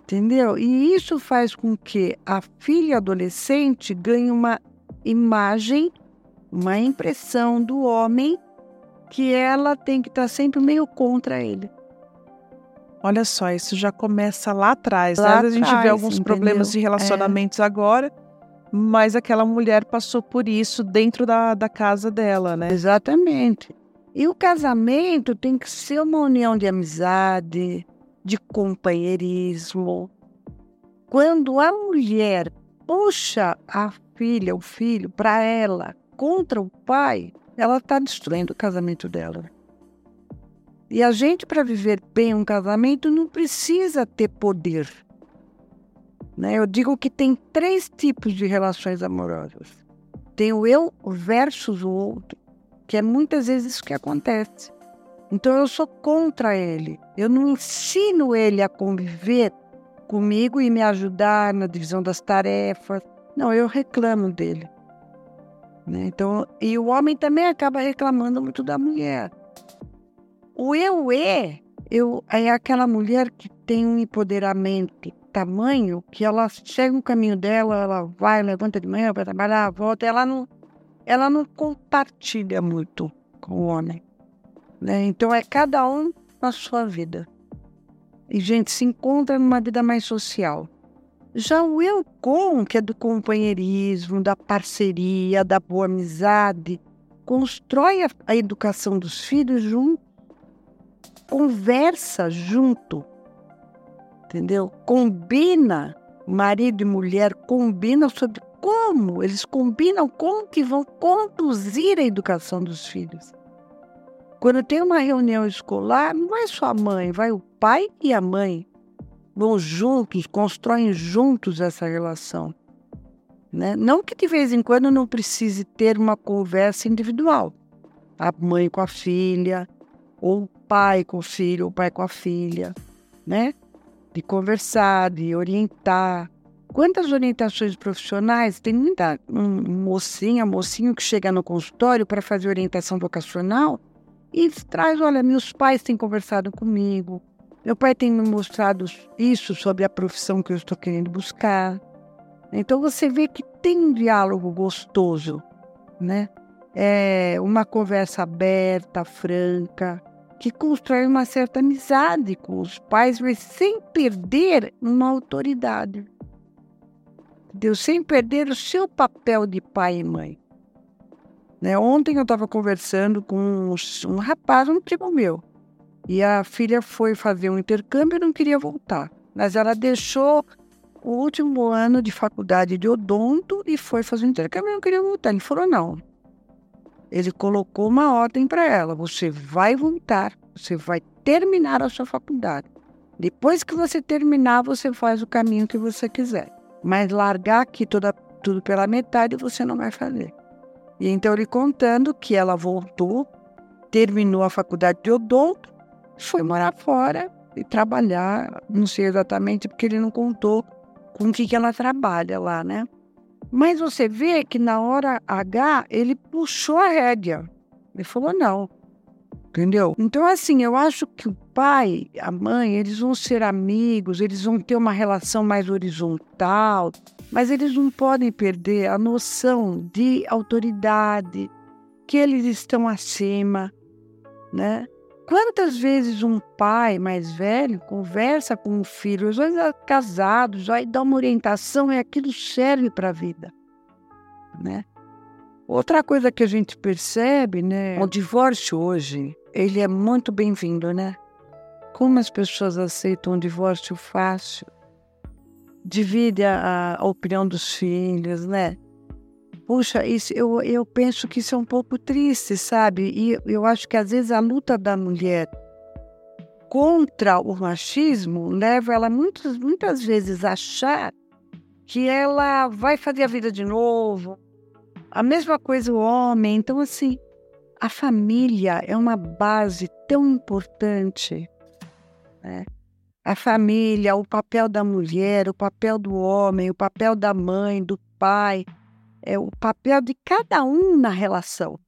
Entendeu? 0.04 0.58
E 0.58 0.94
isso 0.94 1.18
faz 1.18 1.56
com 1.56 1.78
que 1.78 2.18
a 2.26 2.42
filha 2.60 2.98
adolescente 2.98 3.94
ganhe 3.94 4.30
uma 4.30 4.60
imagem, 5.06 5.90
uma 6.52 6.78
impressão 6.78 7.64
do 7.64 7.82
homem 7.84 8.38
que 9.10 9.34
ela 9.34 9.76
tem 9.76 10.02
que 10.02 10.10
estar 10.10 10.24
tá 10.24 10.28
sempre 10.28 10.60
meio 10.60 10.86
contra 10.86 11.42
ele. 11.42 11.70
Olha 13.02 13.24
só, 13.24 13.52
isso 13.52 13.76
já 13.76 13.92
começa 13.92 14.52
lá 14.52 14.72
atrás. 14.72 15.18
Né? 15.18 15.24
Lá 15.24 15.42
né? 15.42 15.48
A 15.48 15.52
gente 15.52 15.76
vê 15.82 15.88
alguns 15.88 16.16
entendeu? 16.16 16.26
problemas 16.26 16.72
de 16.72 16.80
relacionamentos 16.80 17.60
é. 17.60 17.64
agora 17.64 18.12
mas 18.72 19.16
aquela 19.16 19.46
mulher 19.46 19.86
passou 19.86 20.22
por 20.22 20.48
isso 20.48 20.84
dentro 20.84 21.26
da, 21.26 21.54
da 21.54 21.68
casa 21.68 22.10
dela, 22.10 22.56
né? 22.56 22.72
Exatamente. 22.72 23.76
E 24.16 24.28
o 24.28 24.36
casamento 24.36 25.36
tem 25.36 25.58
que 25.58 25.70
ser 25.70 26.02
uma 26.02 26.20
união 26.20 26.58
de 26.58 26.68
amizade, 26.68 27.86
de 28.24 28.38
companheirismo. 28.38 30.10
Quando 31.08 31.60
a 31.60 31.72
mulher 31.72 32.52
puxa 32.88 33.58
a 33.68 33.92
filha, 34.16 34.56
o 34.56 34.62
filho, 34.62 35.10
para 35.10 35.42
ela 35.44 35.96
contra 36.16 36.62
o 36.62 36.70
pai, 36.70 37.34
ela 37.58 37.78
está 37.78 38.00
destruindo 38.00 38.54
o 38.54 38.56
casamento 38.56 39.10
dela. 39.10 39.50
E 40.90 41.02
a 41.02 41.12
gente, 41.12 41.46
para 41.46 41.64
viver 41.64 42.02
bem 42.14 42.34
um 42.34 42.44
casamento, 42.44 43.10
não 43.10 43.28
precisa 43.28 44.06
ter 44.06 44.28
poder. 44.28 44.90
Né? 46.42 46.56
Eu 46.56 46.66
digo 46.66 46.98
que 46.98 47.08
tem 47.08 47.36
três 47.36 47.88
tipos 47.88 48.34
de 48.34 48.48
relações 48.48 49.04
amorosas. 49.04 49.68
Tem 50.36 50.52
o 50.52 50.66
eu 50.66 50.92
versus 51.06 51.84
o 51.84 51.92
outro, 51.92 52.36
que 52.88 52.98
é 52.98 53.02
muitas 53.04 53.46
vezes 53.46 53.74
isso 53.74 53.84
que 53.84 53.94
acontece. 53.94 54.74
Então 55.32 55.56
eu 55.56 55.68
sou 55.68 55.86
contra 55.86 56.58
ele. 56.58 57.00
Eu 57.16 57.30
não 57.30 57.50
ensino 57.50 58.36
ele 58.36 58.60
a 58.60 58.68
conviver 58.68 59.54
comigo 60.08 60.60
e 60.60 60.72
me 60.72 60.82
ajudar 60.82 61.54
na 61.54 61.68
divisão 61.68 62.02
das 62.02 62.20
tarefas. 62.20 63.04
Não, 63.38 63.54
eu 63.54 63.68
reclamo 63.68 64.32
dele. 64.32 64.68
Né? 65.86 66.06
Então, 66.08 66.48
e 66.60 66.76
o 66.76 66.88
homem 66.88 67.16
também 67.16 67.46
acaba 67.46 67.82
reclamando 67.82 68.42
muito 68.42 68.64
da 68.64 68.80
mulher. 68.80 69.30
O 70.56 70.74
eu 70.74 71.12
é, 71.12 71.60
eu 71.92 72.24
é 72.28 72.50
aquela 72.50 72.88
mulher 72.88 73.30
que 73.30 73.48
tem 73.48 73.86
um 73.86 74.00
empoderamento 74.00 75.21
tamanho 75.32 76.04
que 76.12 76.26
ela 76.26 76.48
chega 76.50 76.94
no 76.94 77.02
caminho 77.02 77.36
dela, 77.36 77.76
ela 77.76 78.04
vai, 78.04 78.44
levanta 78.44 78.80
de 78.80 78.88
manhã 78.88 79.14
para 79.14 79.26
trabalhar, 79.26 79.72
volta, 79.72 80.06
ela 80.06 80.26
não, 80.26 80.48
ela 81.06 81.30
não 81.30 81.46
compartilha 81.46 82.62
muito 82.62 83.12
com 83.40 83.56
o 83.56 83.66
homem. 83.66 84.04
Né? 84.80 85.04
Então 85.06 85.34
é 85.34 85.42
cada 85.42 85.88
um 85.88 86.12
na 86.42 86.52
sua 86.52 86.86
vida. 86.86 87.28
E 88.30 88.40
gente 88.40 88.72
se 88.72 88.86
encontra 88.86 89.38
numa 89.38 89.60
vida 89.60 89.84
mais 89.84 90.06
social. 90.06 90.68
Já 91.34 91.64
o 91.64 91.82
eu 91.82 92.04
com, 92.20 92.66
que 92.66 92.78
é 92.78 92.82
do 92.82 92.94
companheirismo, 92.94 94.22
da 94.22 94.36
parceria, 94.36 95.46
da 95.46 95.60
boa 95.60 95.86
amizade, 95.86 96.80
constrói 97.26 98.04
a, 98.04 98.10
a 98.28 98.36
educação 98.36 99.00
dos 99.00 99.24
filhos 99.24 99.62
junto, 99.62 100.02
conversa 101.30 102.30
junto, 102.30 103.06
entendeu? 104.32 104.72
Combina, 104.86 105.96
marido 106.26 106.82
e 106.82 106.86
mulher 106.86 107.34
combinam 107.34 108.10
sobre 108.10 108.42
como, 108.62 109.22
eles 109.22 109.44
combinam 109.44 110.08
como 110.08 110.48
que 110.48 110.64
vão 110.64 110.84
conduzir 110.86 112.00
a 112.00 112.04
educação 112.04 112.64
dos 112.64 112.88
filhos. 112.88 113.34
Quando 114.40 114.64
tem 114.64 114.82
uma 114.82 115.00
reunião 115.00 115.46
escolar, 115.46 116.16
não 116.16 116.36
é 116.36 116.48
só 116.48 116.68
a 116.68 116.74
mãe, 116.74 117.12
vai 117.12 117.32
o 117.32 117.40
pai 117.40 117.88
e 118.02 118.14
a 118.14 118.22
mãe. 118.22 118.66
Vão 119.36 119.60
juntos, 119.60 120.26
constroem 120.26 120.94
juntos 120.94 121.60
essa 121.60 121.86
relação. 121.86 122.54
Né? 123.52 123.76
Não 123.76 124.02
que 124.02 124.16
de 124.16 124.28
vez 124.28 124.54
em 124.54 124.64
quando 124.64 124.90
não 124.90 125.06
precise 125.06 125.66
ter 125.66 125.98
uma 125.98 126.16
conversa 126.16 126.88
individual. 126.88 127.54
A 128.18 128.32
mãe 128.40 128.70
com 128.70 128.82
a 128.82 128.88
filha, 128.88 129.68
ou 130.22 130.44
o 130.44 130.48
pai 130.48 131.04
com 131.04 131.18
o 131.18 131.22
filho, 131.22 131.66
ou 131.66 131.72
o 131.72 131.74
pai 131.74 131.92
com 131.92 132.02
a 132.02 132.08
filha, 132.08 132.74
né? 133.26 133.54
De 134.14 134.22
conversar, 134.22 135.10
de 135.10 135.36
orientar. 135.36 136.30
Quantas 136.74 137.12
orientações 137.12 137.76
profissionais? 137.76 138.60
Tem 138.60 138.74
muita 138.74 139.20
um, 139.28 139.84
mocinha, 139.84 140.46
mocinho 140.46 140.96
que 140.96 141.04
chega 141.04 141.32
no 141.32 141.44
consultório 141.44 142.06
para 142.06 142.22
fazer 142.22 142.48
orientação 142.48 142.98
vocacional 142.98 143.80
e 144.34 144.50
traz, 144.50 145.02
olha, 145.02 145.22
meus 145.22 145.52
pais 145.52 145.84
têm 145.84 145.98
conversado 145.98 146.52
comigo, 146.52 147.22
meu 147.64 147.76
pai 147.76 147.94
tem 147.94 148.12
me 148.12 148.28
mostrado 148.28 148.86
isso 149.20 149.54
sobre 149.54 149.84
a 149.84 149.90
profissão 149.90 150.42
que 150.42 150.52
eu 150.52 150.58
estou 150.58 150.78
querendo 150.78 151.12
buscar. 151.12 151.80
Então 152.52 152.82
você 152.82 153.08
vê 153.08 153.28
que 153.28 153.44
tem 153.62 153.78
um 153.78 153.94
diálogo 153.94 154.50
gostoso, 154.52 155.42
né? 156.00 156.28
É 156.74 157.36
uma 157.40 157.66
conversa 157.66 158.24
aberta, 158.24 159.06
franca, 159.06 160.02
que 160.42 160.50
constrói 160.50 161.06
uma 161.06 161.24
certa 161.24 161.60
amizade 161.60 162.36
com 162.36 162.62
os 162.62 162.80
pais, 162.80 163.22
mas 163.22 163.38
sem 163.38 163.80
perder 163.80 164.74
uma 164.82 165.08
autoridade. 165.08 166.04
Entendeu? 167.50 167.76
Sem 167.76 168.02
perder 168.02 168.48
o 168.48 168.56
seu 168.56 168.88
papel 168.88 169.46
de 169.46 169.62
pai 169.62 170.00
e 170.00 170.04
mãe. 170.04 170.40
Né? 171.62 171.78
Ontem 171.78 172.16
eu 172.16 172.24
estava 172.24 172.48
conversando 172.48 173.22
com 173.22 173.76
um 174.08 174.16
rapaz, 174.16 174.68
um 174.68 174.82
primo 174.82 175.12
meu, 175.12 175.44
e 176.10 176.24
a 176.24 176.44
filha 176.44 176.82
foi 176.82 177.14
fazer 177.14 177.52
um 177.52 177.60
intercâmbio 177.60 178.16
e 178.16 178.20
não 178.20 178.34
queria 178.34 178.58
voltar. 178.58 179.12
Mas 179.36 179.56
ela 179.56 179.76
deixou 179.76 180.44
o 181.04 181.12
último 181.18 181.68
ano 181.68 182.02
de 182.02 182.12
faculdade 182.12 182.80
de 182.80 182.90
odonto 182.90 183.62
e 183.68 183.78
foi 183.78 184.02
fazer 184.02 184.26
um 184.26 184.30
intercâmbio 184.30 184.72
e 184.72 184.74
não 184.74 184.82
queria 184.82 185.04
voltar. 185.04 185.30
Ele 185.30 185.40
falou: 185.40 185.68
não. 185.68 186.02
Ele 187.12 187.32
colocou 187.32 187.88
uma 187.88 188.14
ordem 188.14 188.48
para 188.48 188.66
ela: 188.66 188.96
você 188.96 189.30
vai 189.30 189.76
voltar, 189.76 190.34
você 190.56 190.76
vai 190.76 191.02
terminar 191.24 191.84
a 191.84 191.90
sua 191.90 192.06
faculdade. 192.06 192.68
Depois 193.20 193.64
que 193.64 193.76
você 193.76 194.02
terminar, 194.02 194.64
você 194.64 194.94
faz 194.94 195.22
o 195.22 195.28
caminho 195.28 195.68
que 195.68 195.78
você 195.78 196.08
quiser. 196.10 196.52
Mas 196.84 197.12
largar 197.12 197.62
aqui 197.62 197.86
toda, 197.86 198.14
tudo 198.42 198.62
pela 198.62 198.88
metade 198.88 199.36
você 199.36 199.64
não 199.64 199.78
vai 199.78 199.92
fazer. 199.92 200.34
E 201.00 201.10
então 201.10 201.34
ele 201.34 201.46
contando 201.46 202.14
que 202.14 202.36
ela 202.36 202.56
voltou, 202.56 203.28
terminou 203.92 204.44
a 204.44 204.50
faculdade 204.50 205.00
de 205.04 205.12
odonto, 205.12 205.72
foi 206.18 206.42
morar 206.42 206.74
fora 206.76 207.30
e 207.56 207.64
trabalhar, 207.64 208.64
não 208.70 208.88
sei 208.88 209.06
exatamente 209.06 209.68
porque 209.68 209.86
ele 209.86 210.00
não 210.00 210.10
contou 210.10 210.64
com 211.14 211.30
o 211.30 211.32
que, 211.32 211.48
que 211.48 211.56
ela 211.56 211.74
trabalha 211.74 212.40
lá, 212.40 212.64
né? 212.64 212.88
Mas 213.52 213.80
você 213.80 214.08
vê 214.08 214.44
que 214.44 214.58
na 214.58 214.80
hora 214.80 215.22
H 215.28 215.86
ele 215.90 216.16
puxou 216.16 216.78
a 216.78 216.88
rédea. 216.88 217.50
Ele 217.94 218.04
falou 218.04 218.34
não. 218.34 218.70
Entendeu? 219.50 219.94
Então, 220.00 220.26
assim, 220.26 220.64
eu 220.64 220.78
acho 220.78 221.06
que 221.06 221.28
o 221.28 221.34
pai, 221.54 222.08
a 222.22 222.32
mãe, 222.32 222.78
eles 222.78 223.00
vão 223.00 223.14
ser 223.14 223.44
amigos, 223.44 224.22
eles 224.22 224.46
vão 224.46 224.58
ter 224.58 224.78
uma 224.78 224.94
relação 224.94 225.44
mais 225.44 225.70
horizontal, 225.70 226.90
mas 227.30 227.52
eles 227.52 227.76
não 227.76 227.92
podem 227.92 228.32
perder 228.32 228.88
a 228.88 228.98
noção 228.98 229.90
de 229.94 230.24
autoridade, 230.30 231.52
que 232.08 232.16
eles 232.16 232.46
estão 232.46 232.88
acima, 232.88 233.74
né? 234.54 234.88
Quantas 235.32 235.78
vezes 235.78 236.24
um 236.24 236.42
pai 236.42 237.00
mais 237.00 237.32
velho 237.32 237.80
conversa 237.80 238.58
com 238.58 238.82
um 238.82 238.84
filho, 238.84 239.30
os 239.30 239.38
dois 239.38 239.54
casados, 239.88 240.68
vai 240.68 240.86
dar 240.86 241.04
uma 241.04 241.16
orientação 241.16 241.90
e 241.90 241.98
aquilo 241.98 242.34
serve 242.34 242.90
para 242.90 243.08
a 243.08 243.12
vida, 243.14 243.50
né? 244.62 244.84
Outra 245.66 246.04
coisa 246.04 246.34
que 246.34 246.44
a 246.44 246.48
gente 246.48 246.76
percebe, 246.76 247.62
né? 247.62 247.98
O 247.98 248.08
divórcio 248.08 248.78
hoje, 248.78 249.34
ele 249.54 249.80
é 249.80 249.88
muito 249.88 250.34
bem-vindo, 250.34 250.92
né? 250.94 251.16
Como 251.94 252.20
as 252.20 252.30
pessoas 252.30 252.78
aceitam 252.78 253.32
um 253.32 253.40
divórcio 253.40 253.96
fácil, 253.96 254.68
divide 255.86 256.44
a, 256.44 256.98
a 257.00 257.06
opinião 257.06 257.48
dos 257.48 257.74
filhos, 257.74 258.46
né? 258.46 258.76
Puxa, 259.72 260.06
isso, 260.06 260.34
eu, 260.34 260.62
eu 260.62 260.86
penso 260.86 261.30
que 261.30 261.40
isso 261.40 261.56
é 261.56 261.58
um 261.58 261.64
pouco 261.64 261.98
triste, 261.98 262.58
sabe? 262.58 263.10
E 263.16 263.40
eu 263.46 263.66
acho 263.66 263.88
que 263.88 263.96
às 263.96 264.12
vezes 264.12 264.30
a 264.30 264.42
luta 264.42 264.78
da 264.78 264.98
mulher 264.98 265.50
contra 266.70 267.40
o 267.40 267.56
machismo 267.56 268.50
leva 268.50 268.94
ela 268.94 269.10
muitas, 269.10 269.58
muitas 269.58 270.04
vezes 270.04 270.44
a 270.44 270.52
achar 270.52 271.14
que 271.86 272.06
ela 272.06 272.68
vai 272.68 272.98
fazer 272.98 273.24
a 273.24 273.28
vida 273.28 273.50
de 273.50 273.64
novo. 273.64 274.38
A 275.10 275.24
mesma 275.24 275.58
coisa 275.58 275.94
o 275.94 275.98
homem. 275.98 276.58
Então, 276.58 276.78
assim, 276.82 277.18
a 277.80 277.88
família 277.88 278.82
é 278.86 278.98
uma 278.98 279.16
base 279.16 279.88
tão 280.06 280.28
importante. 280.28 281.50
Né? 282.44 282.66
A 283.24 283.38
família, 283.38 284.18
o 284.18 284.28
papel 284.28 284.68
da 284.68 284.84
mulher, 284.84 285.48
o 285.48 285.54
papel 285.54 285.98
do 285.98 286.14
homem, 286.14 286.70
o 286.70 286.76
papel 286.76 287.16
da 287.16 287.34
mãe, 287.34 287.82
do 287.82 287.98
pai 288.20 288.66
é 289.22 289.38
o 289.38 289.50
papel 289.60 290.02
de 290.02 290.16
cada 290.26 290.64
um 290.64 290.98
na 290.98 291.10
relação. 291.10 291.80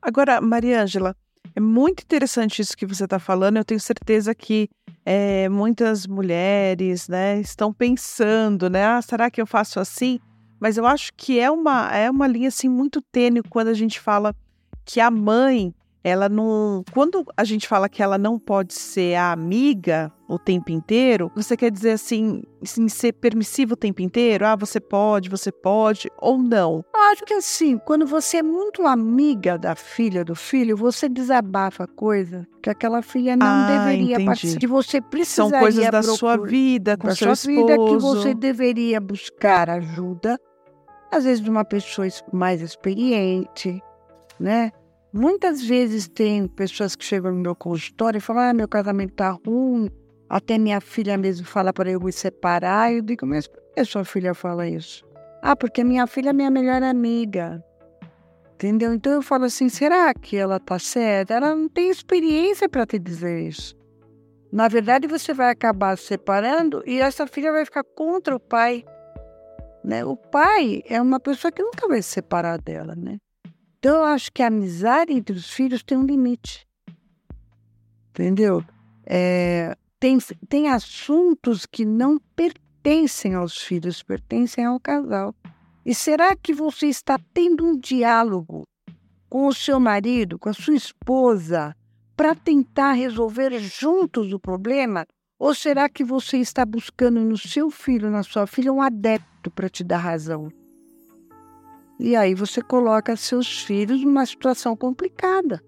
Agora, 0.00 0.40
Mariângela, 0.40 1.16
é 1.54 1.60
muito 1.60 2.02
interessante 2.02 2.60
isso 2.60 2.76
que 2.76 2.86
você 2.86 3.04
está 3.04 3.18
falando. 3.18 3.56
Eu 3.56 3.64
tenho 3.64 3.80
certeza 3.80 4.34
que 4.34 4.68
é, 5.04 5.48
muitas 5.48 6.06
mulheres 6.06 7.08
né, 7.08 7.40
estão 7.40 7.72
pensando, 7.72 8.68
né? 8.68 8.84
Ah, 8.84 9.02
será 9.02 9.30
que 9.30 9.40
eu 9.40 9.46
faço 9.46 9.78
assim? 9.78 10.18
Mas 10.58 10.76
eu 10.76 10.86
acho 10.86 11.12
que 11.16 11.38
é 11.38 11.50
uma, 11.50 11.94
é 11.94 12.10
uma 12.10 12.26
linha 12.26 12.48
assim, 12.48 12.68
muito 12.68 13.00
tênue 13.00 13.42
quando 13.42 13.68
a 13.68 13.74
gente 13.74 14.00
fala 14.00 14.34
que 14.84 15.00
a 15.00 15.10
mãe 15.10 15.74
ela 16.04 16.28
não. 16.28 16.84
Quando 16.92 17.24
a 17.34 17.42
gente 17.44 17.66
fala 17.66 17.88
que 17.88 18.02
ela 18.02 18.18
não 18.18 18.38
pode 18.38 18.74
ser 18.74 19.14
a 19.14 19.32
amiga 19.32 20.12
o 20.28 20.38
tempo 20.38 20.70
inteiro, 20.70 21.32
você 21.34 21.56
quer 21.56 21.70
dizer 21.70 21.92
assim, 21.92 22.42
assim, 22.62 22.88
ser 22.88 23.12
permissivo 23.14 23.72
o 23.72 23.76
tempo 23.76 24.02
inteiro? 24.02 24.46
Ah, 24.46 24.54
você 24.54 24.78
pode, 24.78 25.30
você 25.30 25.50
pode, 25.50 26.10
ou 26.20 26.36
não? 26.36 26.84
Acho 26.94 27.24
que 27.24 27.32
assim, 27.32 27.78
quando 27.78 28.06
você 28.06 28.38
é 28.38 28.42
muito 28.42 28.86
amiga 28.86 29.56
da 29.56 29.74
filha, 29.74 30.22
do 30.22 30.34
filho, 30.34 30.76
você 30.76 31.08
desabafa 31.08 31.86
coisa 31.86 32.46
que 32.62 32.68
aquela 32.68 33.00
filha 33.00 33.34
não 33.34 33.46
ah, 33.46 33.66
deveria 33.66 34.14
entendi. 34.14 34.26
participar. 34.26 34.60
Que 34.60 34.66
você 34.66 35.00
precisaria 35.00 35.50
São 35.50 35.60
coisas 35.60 35.84
da 35.84 36.02
procurar, 36.02 36.16
sua 36.18 36.36
vida, 36.36 36.96
com 36.98 37.08
da 37.08 37.14
seu 37.14 37.34
sua 37.34 37.52
esposo. 37.52 37.66
vida 37.66 37.84
que 37.88 37.96
você 37.96 38.34
deveria 38.34 39.00
buscar 39.00 39.70
ajuda, 39.70 40.38
às 41.10 41.24
vezes 41.24 41.42
de 41.42 41.48
uma 41.48 41.64
pessoa 41.64 42.06
mais 42.30 42.60
experiente, 42.60 43.82
né? 44.38 44.70
Muitas 45.16 45.62
vezes 45.62 46.08
tem 46.08 46.48
pessoas 46.48 46.96
que 46.96 47.04
chegam 47.04 47.30
no 47.30 47.40
meu 47.40 47.54
consultório 47.54 48.18
e 48.18 48.20
falam: 48.20 48.50
ah, 48.50 48.52
meu 48.52 48.66
casamento 48.66 49.14
tá 49.14 49.30
ruim. 49.30 49.88
Até 50.28 50.58
minha 50.58 50.80
filha 50.80 51.16
mesmo 51.16 51.46
fala 51.46 51.72
para 51.72 51.88
eu 51.88 52.00
me 52.00 52.10
separar. 52.10 52.92
Eu 52.92 53.00
digo: 53.00 53.24
mas 53.24 53.46
por 53.46 53.62
que 53.72 53.84
sua 53.84 54.04
filha 54.04 54.34
fala 54.34 54.66
isso? 54.66 55.06
Ah, 55.40 55.54
porque 55.54 55.84
minha 55.84 56.04
filha 56.08 56.30
é 56.30 56.32
minha 56.32 56.50
melhor 56.50 56.82
amiga. 56.82 57.62
Entendeu? 58.54 58.92
Então 58.92 59.12
eu 59.12 59.22
falo 59.22 59.44
assim: 59.44 59.68
será 59.68 60.12
que 60.12 60.36
ela 60.36 60.58
tá 60.58 60.80
certa? 60.80 61.34
Ela 61.34 61.54
não 61.54 61.68
tem 61.68 61.90
experiência 61.90 62.68
para 62.68 62.84
te 62.84 62.98
dizer 62.98 63.46
isso. 63.46 63.76
Na 64.50 64.66
verdade, 64.66 65.06
você 65.06 65.32
vai 65.32 65.48
acabar 65.48 65.96
se 65.96 66.06
separando 66.06 66.82
e 66.84 67.00
essa 67.00 67.24
filha 67.24 67.52
vai 67.52 67.64
ficar 67.64 67.84
contra 67.84 68.34
o 68.34 68.40
pai. 68.40 68.84
Né? 69.84 70.04
O 70.04 70.16
pai 70.16 70.82
é 70.88 71.00
uma 71.00 71.20
pessoa 71.20 71.52
que 71.52 71.62
nunca 71.62 71.86
vai 71.86 72.02
se 72.02 72.08
separar 72.08 72.60
dela, 72.60 72.96
né? 72.96 73.18
Então, 73.84 73.96
eu 73.96 74.04
acho 74.04 74.32
que 74.32 74.42
a 74.42 74.46
amizade 74.46 75.12
entre 75.12 75.36
os 75.36 75.50
filhos 75.50 75.82
tem 75.82 75.98
um 75.98 76.06
limite. 76.06 76.66
Entendeu? 78.08 78.64
É, 79.04 79.76
tem, 80.00 80.16
tem 80.48 80.70
assuntos 80.70 81.66
que 81.66 81.84
não 81.84 82.18
pertencem 82.34 83.34
aos 83.34 83.58
filhos, 83.58 84.02
pertencem 84.02 84.64
ao 84.64 84.80
casal. 84.80 85.34
E 85.84 85.94
será 85.94 86.34
que 86.34 86.54
você 86.54 86.86
está 86.86 87.20
tendo 87.34 87.62
um 87.62 87.78
diálogo 87.78 88.66
com 89.28 89.48
o 89.48 89.52
seu 89.52 89.78
marido, 89.78 90.38
com 90.38 90.48
a 90.48 90.54
sua 90.54 90.76
esposa, 90.76 91.76
para 92.16 92.34
tentar 92.34 92.92
resolver 92.92 93.58
juntos 93.58 94.32
o 94.32 94.40
problema? 94.40 95.04
Ou 95.38 95.54
será 95.54 95.90
que 95.90 96.02
você 96.02 96.38
está 96.38 96.64
buscando 96.64 97.20
no 97.20 97.36
seu 97.36 97.70
filho, 97.70 98.10
na 98.10 98.22
sua 98.22 98.46
filha, 98.46 98.72
um 98.72 98.80
adepto 98.80 99.50
para 99.50 99.68
te 99.68 99.84
dar 99.84 99.98
razão? 99.98 100.50
E 101.98 102.16
aí 102.16 102.34
você 102.34 102.60
coloca 102.60 103.16
seus 103.16 103.62
filhos 103.62 104.02
numa 104.04 104.26
situação 104.26 104.76
complicada. 104.76 105.62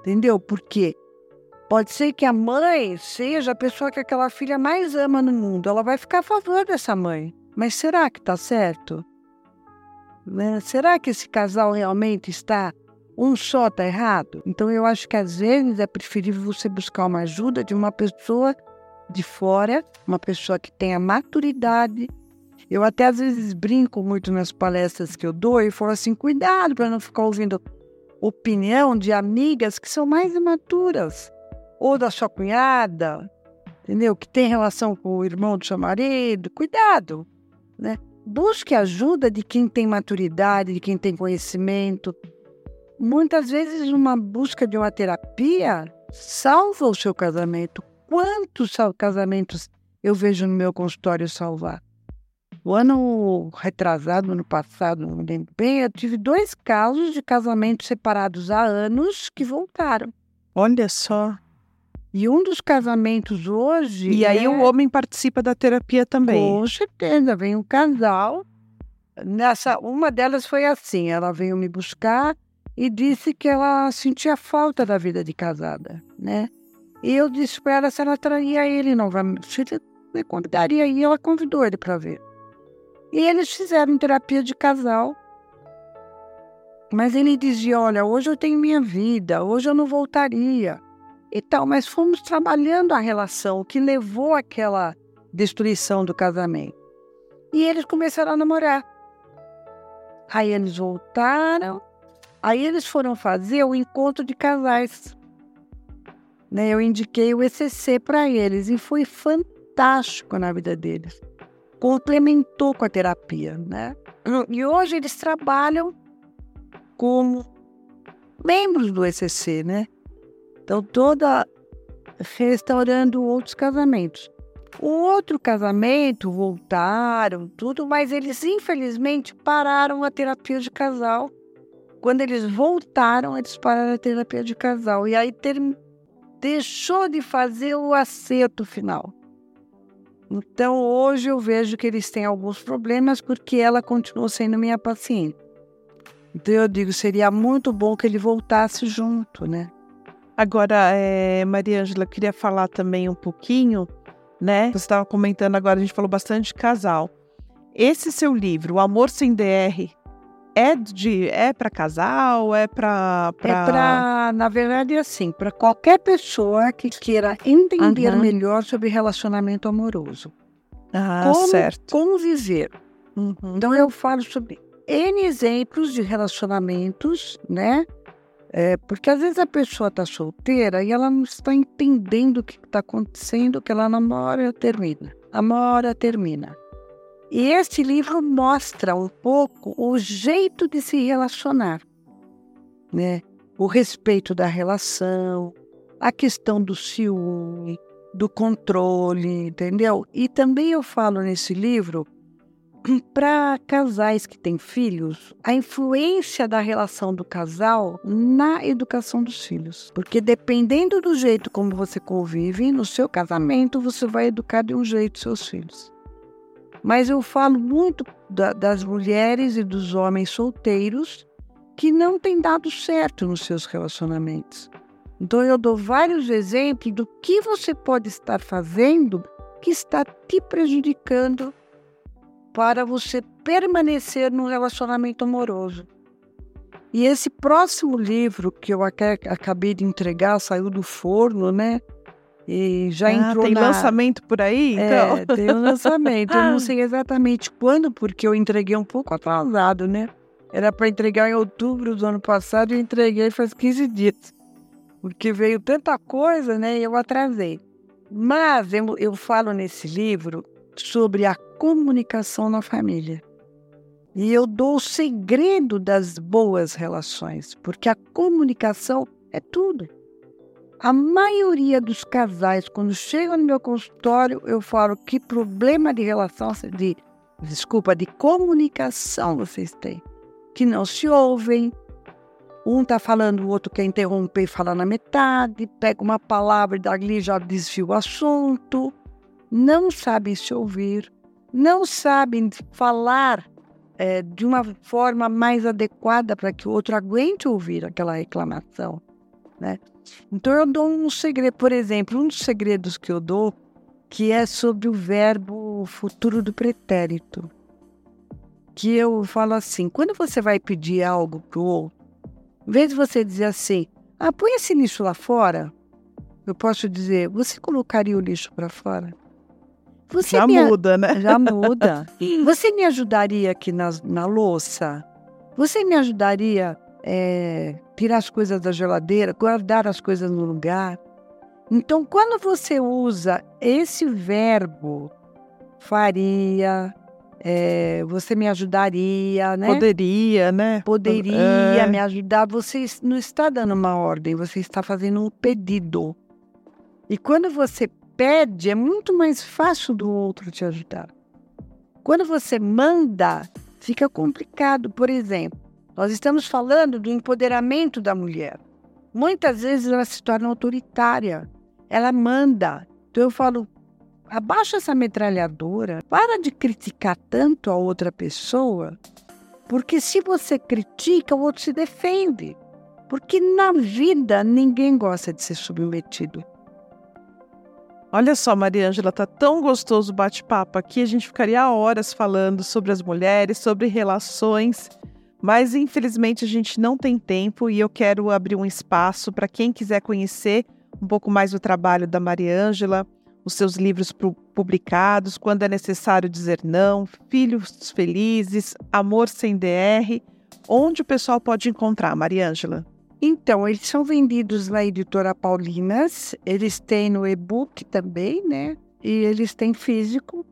Entendeu? 0.00 0.40
Porque 0.40 0.94
pode 1.68 1.92
ser 1.92 2.12
que 2.12 2.24
a 2.24 2.32
mãe 2.32 2.96
seja 2.96 3.52
a 3.52 3.54
pessoa 3.54 3.90
que 3.90 4.00
aquela 4.00 4.28
filha 4.28 4.58
mais 4.58 4.94
ama 4.94 5.22
no 5.22 5.32
mundo. 5.32 5.68
Ela 5.68 5.82
vai 5.82 5.96
ficar 5.96 6.20
a 6.20 6.22
favor 6.22 6.64
dessa 6.64 6.96
mãe. 6.96 7.34
Mas 7.54 7.74
será 7.74 8.10
que 8.10 8.18
está 8.18 8.36
certo? 8.36 9.04
Né? 10.26 10.60
Será 10.60 10.98
que 10.98 11.10
esse 11.10 11.28
casal 11.28 11.72
realmente 11.72 12.30
está 12.30 12.72
um 13.16 13.36
só 13.36 13.68
está 13.68 13.86
errado? 13.86 14.42
Então 14.46 14.70
eu 14.70 14.86
acho 14.86 15.08
que 15.08 15.16
às 15.16 15.38
vezes 15.38 15.78
é 15.78 15.86
preferível 15.86 16.42
você 16.42 16.68
buscar 16.68 17.06
uma 17.06 17.20
ajuda 17.20 17.62
de 17.62 17.74
uma 17.74 17.92
pessoa 17.92 18.56
de 19.10 19.22
fora, 19.22 19.84
uma 20.06 20.18
pessoa 20.18 20.58
que 20.58 20.72
tenha 20.72 20.98
maturidade 20.98 22.08
Eu 22.70 22.84
até 22.84 23.06
às 23.06 23.18
vezes 23.18 23.52
brinco 23.52 24.00
muito 24.00 24.30
nas 24.30 24.52
palestras 24.52 25.16
que 25.16 25.26
eu 25.26 25.32
dou 25.32 25.60
e 25.60 25.72
falo 25.72 25.90
assim: 25.90 26.14
cuidado 26.14 26.74
para 26.74 26.88
não 26.88 27.00
ficar 27.00 27.24
ouvindo 27.24 27.60
opinião 28.20 28.96
de 28.96 29.12
amigas 29.12 29.78
que 29.78 29.90
são 29.90 30.06
mais 30.06 30.34
imaturas, 30.34 31.32
ou 31.80 31.98
da 31.98 32.10
sua 32.10 32.28
cunhada, 32.28 33.28
entendeu? 33.82 34.14
Que 34.14 34.28
tem 34.28 34.48
relação 34.48 34.94
com 34.94 35.16
o 35.16 35.24
irmão 35.24 35.58
do 35.58 35.66
seu 35.66 35.76
marido. 35.76 36.48
Cuidado, 36.50 37.26
né? 37.76 37.98
Busque 38.24 38.74
ajuda 38.74 39.28
de 39.30 39.42
quem 39.42 39.66
tem 39.66 39.86
maturidade, 39.86 40.72
de 40.72 40.78
quem 40.78 40.96
tem 40.96 41.16
conhecimento. 41.16 42.14
Muitas 43.00 43.50
vezes, 43.50 43.90
uma 43.90 44.16
busca 44.16 44.66
de 44.66 44.76
uma 44.76 44.92
terapia 44.92 45.92
salva 46.12 46.86
o 46.86 46.94
seu 46.94 47.14
casamento. 47.14 47.82
Quantos 48.06 48.76
casamentos 48.96 49.68
eu 50.02 50.14
vejo 50.14 50.46
no 50.46 50.54
meu 50.54 50.72
consultório 50.72 51.28
salvar? 51.28 51.82
O 52.62 52.74
ano 52.74 53.50
retrasado, 53.54 54.32
ano 54.32 54.44
passado, 54.44 55.06
não 55.06 55.16
me 55.16 55.24
lembro 55.24 55.52
bem, 55.56 55.80
eu 55.80 55.90
tive 55.90 56.16
dois 56.16 56.54
casos 56.54 57.14
de 57.14 57.22
casamentos 57.22 57.86
separados 57.86 58.50
há 58.50 58.62
anos 58.62 59.30
que 59.34 59.44
voltaram. 59.44 60.12
Olha 60.54 60.88
só. 60.88 61.36
E 62.12 62.28
um 62.28 62.42
dos 62.42 62.60
casamentos 62.60 63.46
hoje. 63.46 64.10
E 64.10 64.26
aí 64.26 64.44
é... 64.44 64.48
o 64.48 64.60
homem 64.60 64.88
participa 64.88 65.42
da 65.42 65.54
terapia 65.54 66.04
também. 66.04 66.40
Com 66.40 66.66
certeza, 66.66 67.36
vem 67.36 67.56
um 67.56 67.62
casal. 67.62 68.44
Nessa, 69.24 69.78
uma 69.78 70.10
delas 70.10 70.44
foi 70.44 70.64
assim: 70.66 71.08
ela 71.08 71.32
veio 71.32 71.56
me 71.56 71.68
buscar 71.68 72.36
e 72.76 72.90
disse 72.90 73.32
que 73.32 73.48
ela 73.48 73.90
sentia 73.92 74.36
falta 74.36 74.84
da 74.84 74.98
vida 74.98 75.22
de 75.22 75.32
casada, 75.32 76.02
né? 76.18 76.48
E 77.02 77.14
eu 77.14 77.30
disse 77.30 77.60
para 77.60 77.76
ela 77.76 77.90
se 77.90 78.02
ela 78.02 78.16
traria 78.16 78.66
ele 78.66 78.94
novamente, 78.94 79.46
se 79.46 79.64
ele 80.14 80.24
convidaria 80.24 80.86
e 80.86 81.02
ela 81.02 81.16
convidou 81.16 81.64
ele 81.64 81.76
para 81.76 81.96
ver. 81.96 82.20
E 83.12 83.18
eles 83.20 83.52
fizeram 83.52 83.98
terapia 83.98 84.42
de 84.42 84.54
casal. 84.54 85.16
Mas 86.92 87.14
ele 87.14 87.36
dizia: 87.36 87.80
Olha, 87.80 88.04
hoje 88.04 88.30
eu 88.30 88.36
tenho 88.36 88.58
minha 88.58 88.80
vida, 88.80 89.42
hoje 89.42 89.68
eu 89.68 89.74
não 89.74 89.86
voltaria. 89.86 90.80
E 91.32 91.40
tal, 91.40 91.64
mas 91.64 91.86
fomos 91.86 92.20
trabalhando 92.22 92.92
a 92.92 92.98
relação 92.98 93.64
que 93.64 93.78
levou 93.78 94.34
àquela 94.34 94.96
destruição 95.32 96.04
do 96.04 96.14
casamento. 96.14 96.78
E 97.52 97.64
eles 97.64 97.84
começaram 97.84 98.32
a 98.32 98.36
namorar. 98.36 98.84
Aí 100.32 100.52
eles 100.52 100.76
voltaram, 100.76 101.80
aí 102.42 102.64
eles 102.64 102.86
foram 102.86 103.14
fazer 103.16 103.64
o 103.64 103.74
encontro 103.74 104.24
de 104.24 104.34
casais. 104.34 105.16
Né, 106.50 106.70
eu 106.70 106.80
indiquei 106.80 107.32
o 107.32 107.42
ECC 107.44 108.00
para 108.00 108.28
eles 108.28 108.68
e 108.68 108.76
foi 108.76 109.04
fantástico 109.04 110.36
na 110.36 110.52
vida 110.52 110.74
deles 110.74 111.20
complementou 111.80 112.74
com 112.74 112.84
a 112.84 112.88
terapia, 112.88 113.56
né? 113.56 113.96
E 114.48 114.64
hoje 114.64 114.96
eles 114.96 115.16
trabalham 115.16 115.94
como 116.96 117.44
membros 118.44 118.92
do 118.92 119.04
ECC, 119.04 119.64
né? 119.64 119.86
Então, 120.62 120.82
toda 120.82 121.48
restaurando 122.36 123.22
outros 123.22 123.54
casamentos. 123.54 124.30
O 124.78 124.88
outro 124.88 125.38
casamento 125.38 126.30
voltaram, 126.30 127.48
tudo, 127.48 127.86
mas 127.86 128.12
eles 128.12 128.44
infelizmente 128.44 129.34
pararam 129.34 130.04
a 130.04 130.10
terapia 130.10 130.60
de 130.60 130.70
casal. 130.70 131.30
Quando 132.00 132.20
eles 132.20 132.44
voltaram, 132.50 133.36
eles 133.36 133.56
pararam 133.56 133.94
a 133.94 133.98
terapia 133.98 134.44
de 134.44 134.54
casal. 134.54 135.08
E 135.08 135.14
aí 135.14 135.32
ter, 135.32 135.56
deixou 136.40 137.08
de 137.08 137.20
fazer 137.20 137.74
o 137.74 137.92
acerto 137.92 138.64
final. 138.64 139.12
Então 140.30 140.78
hoje 140.78 141.28
eu 141.28 141.40
vejo 141.40 141.76
que 141.76 141.86
eles 141.86 142.08
têm 142.10 142.24
alguns 142.24 142.62
problemas 142.62 143.20
porque 143.20 143.56
ela 143.56 143.82
continua 143.82 144.28
sendo 144.28 144.56
minha 144.56 144.78
paciente. 144.78 145.36
Então 146.34 146.54
eu 146.54 146.68
digo, 146.68 146.92
seria 146.92 147.30
muito 147.30 147.72
bom 147.72 147.96
que 147.96 148.06
ele 148.06 148.18
voltasse 148.18 148.86
junto, 148.86 149.46
né? 149.46 149.70
Agora, 150.36 150.92
é, 150.94 151.44
Maria 151.44 151.82
Ângela, 151.82 152.06
queria 152.06 152.32
falar 152.32 152.68
também 152.68 153.08
um 153.08 153.14
pouquinho, 153.14 153.88
né? 154.40 154.70
Você 154.70 154.78
estava 154.78 155.04
comentando 155.04 155.56
agora, 155.56 155.78
a 155.78 155.82
gente 155.82 155.92
falou 155.92 156.08
bastante 156.08 156.46
de 156.46 156.54
casal. 156.54 157.10
Esse 157.74 158.10
seu 158.12 158.34
livro, 158.34 158.74
O 158.74 158.80
Amor 158.80 159.10
Sem 159.10 159.34
DR, 159.34 159.90
é 160.54 160.74
de 160.74 161.28
é 161.28 161.52
para 161.52 161.70
casal, 161.70 162.54
é 162.54 162.66
para 162.66 163.32
pra... 163.34 163.50
é 163.50 163.64
para, 163.64 164.32
na 164.34 164.48
verdade, 164.48 164.94
é 164.94 164.98
assim, 164.98 165.32
para 165.32 165.50
qualquer 165.50 165.98
pessoa 165.98 166.72
que 166.72 166.90
queira 166.90 167.36
entender 167.44 168.12
uhum. 168.12 168.20
melhor 168.20 168.64
sobre 168.64 168.88
relacionamento 168.88 169.68
amoroso. 169.68 170.32
Ah, 170.92 171.30
como 171.32 171.46
certo. 171.48 171.92
conviver. 171.92 172.70
Uhum. 173.16 173.56
Então 173.56 173.74
eu 173.74 173.90
falo 173.90 174.22
sobre 174.22 174.58
N 174.86 175.22
exemplos 175.24 175.92
de 175.92 176.02
relacionamentos, 176.02 177.38
né? 177.48 177.86
É, 178.52 178.76
porque 178.76 179.08
às 179.08 179.20
vezes 179.20 179.38
a 179.38 179.46
pessoa 179.46 179.88
está 179.88 180.04
solteira 180.04 180.82
e 180.82 180.90
ela 180.90 181.08
não 181.08 181.22
está 181.22 181.54
entendendo 181.54 182.38
o 182.38 182.42
que 182.42 182.58
está 182.58 182.80
acontecendo, 182.80 183.62
que 183.62 183.70
ela 183.70 183.88
namora, 183.88 184.52
termina. 184.52 185.14
Namora, 185.32 185.94
termina. 185.94 186.56
E 187.30 187.52
este 187.52 187.82
livro 187.82 188.20
mostra 188.20 188.94
um 188.94 189.08
pouco 189.08 189.72
o 189.76 189.96
jeito 189.96 190.66
de 190.66 190.82
se 190.82 191.04
relacionar, 191.04 191.80
né? 192.92 193.22
O 193.56 193.66
respeito 193.66 194.34
da 194.34 194.46
relação, 194.46 195.54
a 196.00 196.10
questão 196.10 196.60
do 196.60 196.74
ciúme, 196.74 197.78
do 198.12 198.28
controle, 198.28 199.46
entendeu? 199.46 200.04
E 200.12 200.28
também 200.28 200.72
eu 200.72 200.82
falo 200.82 201.20
nesse 201.20 201.54
livro 201.54 202.04
para 203.12 203.58
casais 203.66 204.26
que 204.26 204.38
têm 204.38 204.58
filhos, 204.58 205.34
a 205.44 205.52
influência 205.52 206.48
da 206.48 206.60
relação 206.60 207.14
do 207.14 207.24
casal 207.24 208.00
na 208.02 208.64
educação 208.64 209.22
dos 209.22 209.44
filhos. 209.44 209.92
Porque 209.94 210.20
dependendo 210.20 211.00
do 211.00 211.14
jeito 211.14 211.50
como 211.50 211.76
você 211.76 212.00
convive, 212.00 212.72
no 212.72 212.84
seu 212.84 213.08
casamento, 213.08 213.80
você 213.80 214.06
vai 214.06 214.26
educar 214.26 214.62
de 214.62 214.74
um 214.74 214.84
jeito 214.84 215.18
seus 215.18 215.46
filhos. 215.46 215.92
Mas 216.82 217.10
eu 217.10 217.20
falo 217.20 217.58
muito 217.58 218.04
da, 218.28 218.52
das 218.52 218.82
mulheres 218.84 219.56
e 219.56 219.64
dos 219.64 219.94
homens 219.94 220.30
solteiros 220.30 221.26
que 221.76 221.90
não 221.90 222.18
têm 222.18 222.40
dado 222.40 222.70
certo 222.70 223.26
nos 223.26 223.42
seus 223.42 223.66
relacionamentos. 223.66 224.70
Então 225.20 225.42
eu 225.42 225.58
dou 225.58 225.76
vários 225.76 226.30
exemplos 226.30 226.94
do 226.94 227.06
que 227.06 227.40
você 227.42 227.74
pode 227.74 228.08
estar 228.08 228.40
fazendo 228.40 229.22
que 229.60 229.70
está 229.70 230.04
te 230.04 230.40
prejudicando 230.40 231.52
para 232.52 232.84
você 232.84 233.22
permanecer 233.44 234.32
num 234.32 234.46
relacionamento 234.46 235.24
amoroso. 235.24 235.86
E 236.92 237.06
esse 237.06 237.30
próximo 237.30 237.96
livro 237.96 238.50
que 238.50 238.74
eu 238.74 238.82
acabei 238.82 239.74
de 239.74 239.84
entregar, 239.84 240.40
saiu 240.40 240.68
do 240.68 240.82
forno, 240.82 241.52
né? 241.52 241.80
E 242.52 242.90
já 242.90 243.06
ah, 243.06 243.12
entrou 243.12 243.44
tem 243.44 243.54
na... 243.54 243.60
lançamento 243.60 244.24
por 244.24 244.40
aí? 244.40 244.72
Então. 244.72 245.18
É, 245.18 245.24
tem 245.36 245.54
um 245.54 245.62
lançamento. 245.62 246.34
eu 246.34 246.42
não 246.42 246.58
sei 246.58 246.80
exatamente 246.80 247.48
quando, 247.48 247.92
porque 247.92 248.26
eu 248.26 248.34
entreguei 248.34 248.76
um 248.76 248.82
pouco 248.82 249.14
atrasado, 249.14 249.86
né? 249.86 250.08
Era 250.52 250.72
para 250.72 250.88
entregar 250.88 251.30
em 251.30 251.34
outubro 251.34 251.94
do 251.94 252.04
ano 252.04 252.18
passado 252.18 252.74
e 252.74 252.80
entreguei 252.80 253.30
faz 253.30 253.54
15 253.54 253.86
dias. 253.86 254.34
Porque 255.00 255.32
veio 255.32 255.60
tanta 255.60 255.96
coisa, 255.96 256.58
né? 256.58 256.76
E 256.76 256.82
eu 256.82 256.96
atrasei. 256.96 257.60
Mas 258.10 258.72
eu, 258.72 258.98
eu 258.98 259.14
falo 259.14 259.52
nesse 259.52 259.86
livro 259.86 260.44
sobre 260.74 261.26
a 261.26 261.36
comunicação 261.56 262.50
na 262.50 262.60
família. 262.62 263.22
E 264.12 264.32
eu 264.32 264.44
dou 264.44 264.74
o 264.74 264.80
segredo 264.80 265.78
das 265.78 266.18
boas 266.18 266.74
relações, 266.74 267.54
porque 267.54 267.88
a 267.88 267.94
comunicação 268.12 269.06
é 269.30 269.38
tudo. 269.38 269.99
A 270.82 270.94
maioria 270.94 271.78
dos 271.78 272.04
casais, 272.04 272.66
quando 272.66 272.94
chegam 272.94 273.36
no 273.36 273.44
meu 273.44 273.60
consultório, 273.60 274.40
eu 274.46 274.62
falo 274.62 274.96
que 274.96 275.20
problema 275.20 275.92
de 275.92 276.02
relação, 276.02 276.52
de, 276.74 276.96
desculpa, 277.42 277.94
de 277.94 278.06
comunicação 278.06 279.36
vocês 279.36 279.72
têm. 279.72 280.02
Que 280.54 280.64
não 280.64 280.86
se 280.86 281.06
ouvem, 281.06 281.70
um 282.64 282.80
está 282.80 282.98
falando, 282.98 283.40
o 283.40 283.48
outro 283.48 283.70
quer 283.70 283.84
interromper 283.84 284.44
e 284.44 284.46
falar 284.46 284.74
na 284.74 284.86
metade, 284.86 285.66
pega 285.78 286.02
uma 286.02 286.18
palavra 286.18 286.78
e 286.78 286.80
dali 286.80 287.20
já 287.20 287.38
desvia 287.38 287.84
o 287.84 287.92
assunto, 287.92 288.90
não 289.50 289.90
sabem 289.90 290.34
se 290.34 290.54
ouvir, 290.54 291.12
não 291.52 291.84
sabem 291.84 292.48
falar 292.72 293.46
é, 293.98 294.22
de 294.22 294.46
uma 294.46 294.64
forma 294.80 295.28
mais 295.28 295.66
adequada 295.66 296.34
para 296.34 296.54
que 296.54 296.66
o 296.66 296.70
outro 296.70 296.96
aguente 296.96 297.46
ouvir 297.46 297.84
aquela 297.84 298.14
reclamação. 298.14 299.02
Né? 299.60 299.78
Então 300.30 300.52
eu 300.52 300.66
dou 300.66 300.88
um 300.88 301.10
segredo, 301.10 301.54
por 301.54 301.72
exemplo, 301.72 302.20
um 302.20 302.28
dos 302.28 302.38
segredos 302.38 302.96
que 302.96 303.10
eu 303.10 303.20
dou, 303.20 303.54
que 304.08 304.32
é 304.32 304.44
sobre 304.46 304.88
o 304.88 304.92
verbo 304.92 305.84
futuro 305.86 306.42
do 306.42 306.52
pretérito. 306.52 307.50
Que 308.74 308.96
eu 308.96 309.24
falo 309.24 309.54
assim, 309.54 309.88
quando 309.88 310.14
você 310.14 310.40
vai 310.40 310.58
pedir 310.58 311.02
algo 311.02 311.40
para 311.40 311.60
o 311.60 311.64
outro, 311.64 311.98
em 312.66 312.70
vez 312.70 312.90
de 312.90 312.94
você 312.94 313.24
dizer 313.24 313.44
assim, 313.44 313.86
ah, 314.18 314.32
põe 314.32 314.54
esse 314.54 314.74
lixo 314.74 315.02
lá 315.02 315.14
fora, 315.14 315.72
eu 316.46 316.54
posso 316.54 316.88
dizer, 316.88 317.28
você 317.28 317.60
colocaria 317.60 318.16
o 318.16 318.20
lixo 318.20 318.52
para 318.52 318.68
fora? 318.68 319.14
Você 320.12 320.36
já 320.36 320.46
me, 320.46 320.60
muda, 320.64 320.98
né? 320.98 321.20
Já 321.20 321.38
muda. 321.38 322.06
Você 322.44 322.72
me 322.72 322.84
ajudaria 322.84 323.52
aqui 323.52 323.70
na, 323.70 323.90
na 324.02 324.26
louça? 324.26 325.04
Você 325.56 325.84
me 325.84 325.94
ajudaria 325.94 326.76
é, 327.02 327.76
tirar 327.96 328.18
as 328.18 328.30
coisas 328.30 328.60
da 328.60 328.72
geladeira, 328.72 329.32
guardar 329.32 329.86
as 329.86 330.00
coisas 330.00 330.30
no 330.30 330.44
lugar? 330.44 330.98
Então, 331.70 332.04
quando 332.04 332.42
você 332.42 332.80
usa 332.80 333.44
esse 333.60 334.04
verbo, 334.04 335.10
faria, 335.78 336.92
é, 337.38 338.02
você 338.04 338.34
me 338.34 338.48
ajudaria, 338.48 339.56
né? 339.56 339.68
Poderia, 339.68 340.52
né? 340.52 340.82
Poderia 340.84 341.82
é. 341.82 341.86
me 341.86 341.98
ajudar. 341.98 342.46
Você 342.48 342.84
não 343.02 343.16
está 343.16 343.48
dando 343.48 343.72
uma 343.72 343.96
ordem, 343.96 344.34
você 344.34 344.58
está 344.58 344.82
fazendo 344.82 345.24
um 345.24 345.30
pedido. 345.30 346.16
E 347.08 347.16
quando 347.16 347.50
você 347.50 347.88
pede, 348.16 348.68
é 348.68 348.74
muito 348.74 349.16
mais 349.16 349.42
fácil 349.42 349.94
do 349.94 350.10
outro 350.10 350.50
te 350.50 350.64
ajudar. 350.64 351.08
Quando 352.02 352.24
você 352.24 352.58
manda, 352.58 353.48
fica 353.78 354.08
complicado. 354.08 354.90
Por 354.90 355.08
exemplo, 355.08 355.58
nós 356.00 356.12
estamos 356.12 356.46
falando 356.46 356.98
do 356.98 357.10
empoderamento 357.10 358.00
da 358.00 358.14
mulher. 358.14 358.58
Muitas 359.12 359.60
vezes 359.60 359.92
ela 359.92 360.06
se 360.06 360.22
torna 360.22 360.48
autoritária 360.48 361.46
ela 361.90 362.10
manda. 362.10 362.88
Então 363.10 363.24
eu 363.24 363.30
falo, 363.30 363.68
abaixa 364.26 364.78
essa 364.78 364.94
metralhadora, 364.94 366.00
para 366.08 366.40
de 366.40 366.50
criticar 366.50 367.18
tanto 367.28 367.70
a 367.70 367.76
outra 367.76 368.10
pessoa, 368.10 368.98
porque 369.68 370.00
se 370.00 370.22
você 370.22 370.58
critica, 370.58 371.34
o 371.34 371.40
outro 371.42 371.60
se 371.60 371.72
defende. 371.74 372.56
Porque 373.06 373.38
na 373.38 373.70
vida 373.72 374.42
ninguém 374.42 374.96
gosta 374.96 375.34
de 375.34 375.42
ser 375.42 375.54
submetido. 375.54 376.42
Olha 378.10 378.34
só, 378.34 378.56
Mariângela, 378.56 379.12
tá 379.12 379.26
tão 379.26 379.60
gostoso 379.60 380.12
o 380.12 380.14
bate-papo 380.14 380.78
aqui, 380.78 381.02
a 381.02 381.06
gente 381.06 381.26
ficaria 381.26 381.70
horas 381.70 382.14
falando 382.14 382.64
sobre 382.64 382.90
as 382.90 383.02
mulheres, 383.02 383.58
sobre 383.58 383.86
relações, 383.86 384.88
mas 385.40 385.74
infelizmente 385.74 386.44
a 386.44 386.48
gente 386.48 386.78
não 386.80 386.96
tem 386.96 387.18
tempo 387.18 387.70
e 387.70 387.80
eu 387.80 387.88
quero 387.88 388.30
abrir 388.30 388.56
um 388.56 388.66
espaço 388.66 389.32
para 389.32 389.48
quem 389.48 389.72
quiser 389.72 390.00
conhecer 390.00 390.64
um 391.00 391.06
pouco 391.06 391.30
mais 391.30 391.50
do 391.50 391.60
trabalho 391.60 392.06
da 392.06 392.20
Mariângela, 392.20 393.06
os 393.44 393.54
seus 393.54 393.76
livros 393.76 394.12
publicados, 394.54 395.38
Quando 395.38 395.62
é 395.62 395.68
Necessário 395.68 396.28
Dizer 396.28 396.60
Não, 396.62 397.06
Filhos 397.28 397.90
Felizes, 397.90 398.74
Amor 398.92 399.28
Sem 399.28 399.56
DR. 399.56 400.20
Onde 400.68 401.02
o 401.02 401.04
pessoal 401.04 401.40
pode 401.40 401.68
encontrar, 401.68 402.14
Mariângela? 402.14 402.84
Então, 403.22 403.66
eles 403.68 403.86
são 403.86 404.04
vendidos 404.04 404.68
na 404.68 404.84
editora 404.84 405.34
Paulinas, 405.34 406.34
eles 406.44 406.78
têm 406.80 407.10
no 407.10 407.26
e-book 407.26 407.84
também, 407.84 408.46
né? 408.46 408.76
E 409.02 409.10
eles 409.10 409.54
têm 409.54 409.74
físico. 409.74 410.44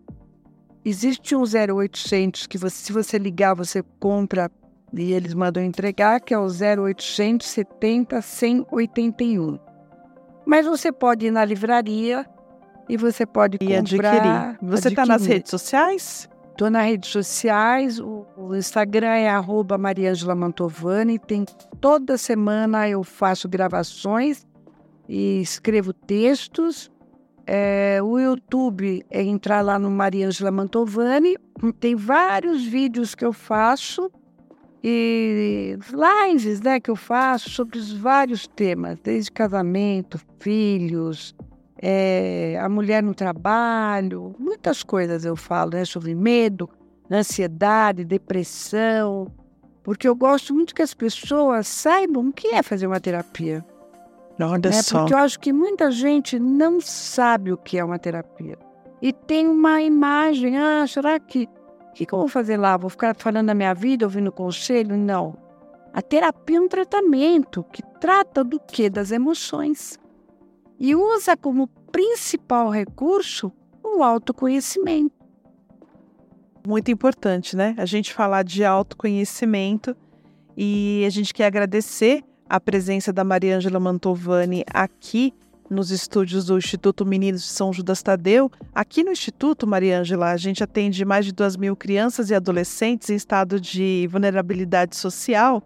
Existe 0.85 1.35
um 1.35 1.43
0800 1.43 2.47
que 2.47 2.59
você, 2.59 2.77
se 2.77 2.93
você 2.93 3.19
ligar, 3.19 3.55
você 3.55 3.83
compra 3.99 4.51
e 4.93 5.13
eles 5.13 5.35
mandam 5.35 5.63
entregar, 5.63 6.21
que 6.21 6.33
é 6.33 6.39
o 6.39 6.47
0800 6.47 7.47
70 7.47 8.23
181. 8.23 9.59
Mas 10.47 10.67
você 10.67 10.91
pode 10.91 11.27
ir 11.27 11.31
na 11.31 11.45
livraria 11.45 12.27
e 12.89 12.97
você 12.97 13.27
pode 13.27 13.59
e 13.61 13.67
comprar. 13.67 13.79
Adquirir. 13.79 14.59
Você 14.63 14.89
está 14.89 15.05
nas 15.05 15.27
redes 15.27 15.51
sociais? 15.51 16.29
Estou 16.53 16.71
nas 16.71 16.87
redes 16.87 17.11
sociais. 17.11 18.01
O, 18.01 18.27
o 18.37 18.57
Instagram 18.57 19.09
é 19.09 19.29
arroba 19.29 19.77
Mariangela 19.77 20.35
Mantovani. 20.35 21.19
Tem 21.19 21.45
toda 21.81 22.17
semana 22.17 22.89
eu 22.89 23.05
faço 23.05 23.49
gravações 23.49 24.47
e 25.09 25.41
escrevo 25.41 25.93
textos. 25.93 26.91
É, 27.47 28.01
o 28.03 28.19
YouTube 28.19 29.05
é 29.11 29.23
entrar 29.23 29.61
lá 29.61 29.79
no 29.79 29.91
Mariangela 29.91 30.51
Mantovani. 30.51 31.37
Tem 31.79 31.95
vários 31.95 32.65
vídeos 32.65 33.15
que 33.15 33.25
eu 33.25 33.33
faço 33.33 34.11
e 34.83 35.77
lives 35.91 36.61
né, 36.61 36.79
que 36.79 36.91
eu 36.91 36.97
faço 36.97 37.51
sobre 37.51 37.79
os 37.79 37.93
vários 37.93 38.47
temas, 38.47 38.99
desde 39.01 39.31
casamento, 39.33 40.21
filhos, 40.39 41.35
é, 41.81 42.59
a 42.61 42.69
mulher 42.69 43.03
no 43.03 43.15
trabalho, 43.15 44.35
muitas 44.39 44.83
coisas 44.83 45.25
eu 45.25 45.37
falo 45.37 45.73
né, 45.73 45.85
sobre 45.85 46.15
medo, 46.15 46.69
ansiedade, 47.11 48.05
depressão, 48.05 49.33
porque 49.83 50.07
eu 50.07 50.15
gosto 50.15 50.55
muito 50.55 50.75
que 50.75 50.83
as 50.83 50.95
pessoas 50.95 51.67
saibam 51.67 52.29
o 52.29 52.33
que 52.33 52.49
é 52.49 52.63
fazer 52.63 52.87
uma 52.87 53.01
terapia. 53.01 53.65
Olha 54.41 54.71
né? 54.71 54.83
só. 54.83 55.01
Porque 55.01 55.15
eu 55.15 55.19
acho 55.19 55.41
que 55.41 55.53
muita 55.53 55.91
gente 55.91 56.39
não 56.39 56.81
sabe 56.81 57.53
o 57.53 57.57
que 57.57 57.79
é 57.79 57.85
uma 57.85 57.99
terapia. 57.99 58.57
E 59.01 59.13
tem 59.13 59.47
uma 59.47 59.81
imagem, 59.81 60.57
ah, 60.57 60.85
será 60.87 61.19
que 61.19 61.49
que, 61.95 62.07
que 62.07 62.13
eu 62.13 62.19
vou 62.19 62.29
fazer 62.29 62.57
lá? 62.57 62.77
Vou 62.77 62.91
ficar 62.91 63.15
falando 63.17 63.47
da 63.47 63.55
minha 63.55 63.75
vida, 63.75 64.07
ouvindo 64.07 64.31
conselho? 64.31 64.97
Não. 64.97 65.37
A 65.93 66.03
terapia 66.03 66.59
é 66.59 66.61
um 66.61 66.69
tratamento 66.69 67.65
que 67.73 67.83
trata 68.01 68.45
do 68.45 68.61
que? 68.61 68.89
Das 68.89 69.11
emoções. 69.11 69.99
E 70.79 70.95
usa 70.95 71.37
como 71.37 71.67
principal 71.91 72.71
recurso 72.71 73.53
o 73.83 74.03
autoconhecimento. 74.03 75.17
Muito 76.67 76.91
importante, 76.91 77.57
né? 77.57 77.75
A 77.79 77.87
gente 77.87 78.13
falar 78.13 78.45
de 78.45 78.65
autoconhecimento 78.65 79.97
e 80.57 81.03
a 81.07 81.11
gente 81.11 81.33
quer 81.33 81.47
agradecer 81.47 82.23
a 82.49 82.61
presença 82.61 83.13
da 83.13 83.25
Mariângela 83.25 83.81
Mantovani 83.81 84.65
aqui 84.73 85.33
nos 85.71 85.91
estúdios 85.91 86.47
do 86.47 86.57
Instituto 86.57 87.05
Meninos 87.05 87.43
de 87.43 87.49
São 87.49 87.73
Judas 87.73 88.03
Tadeu. 88.03 88.51
Aqui 88.75 89.05
no 89.05 89.13
Instituto, 89.13 89.67
Mariângela, 89.67 90.31
a 90.31 90.37
gente 90.37 90.63
atende 90.63 91.05
mais 91.05 91.27
de 91.27 91.33
2 91.33 91.57
mil 91.57 91.77
crianças 91.77 92.31
e 92.31 92.35
adolescentes 92.35 93.11
em 93.11 93.15
estado 93.15 93.61
de 93.61 94.09
vulnerabilidade 94.11 94.97
social 94.97 95.63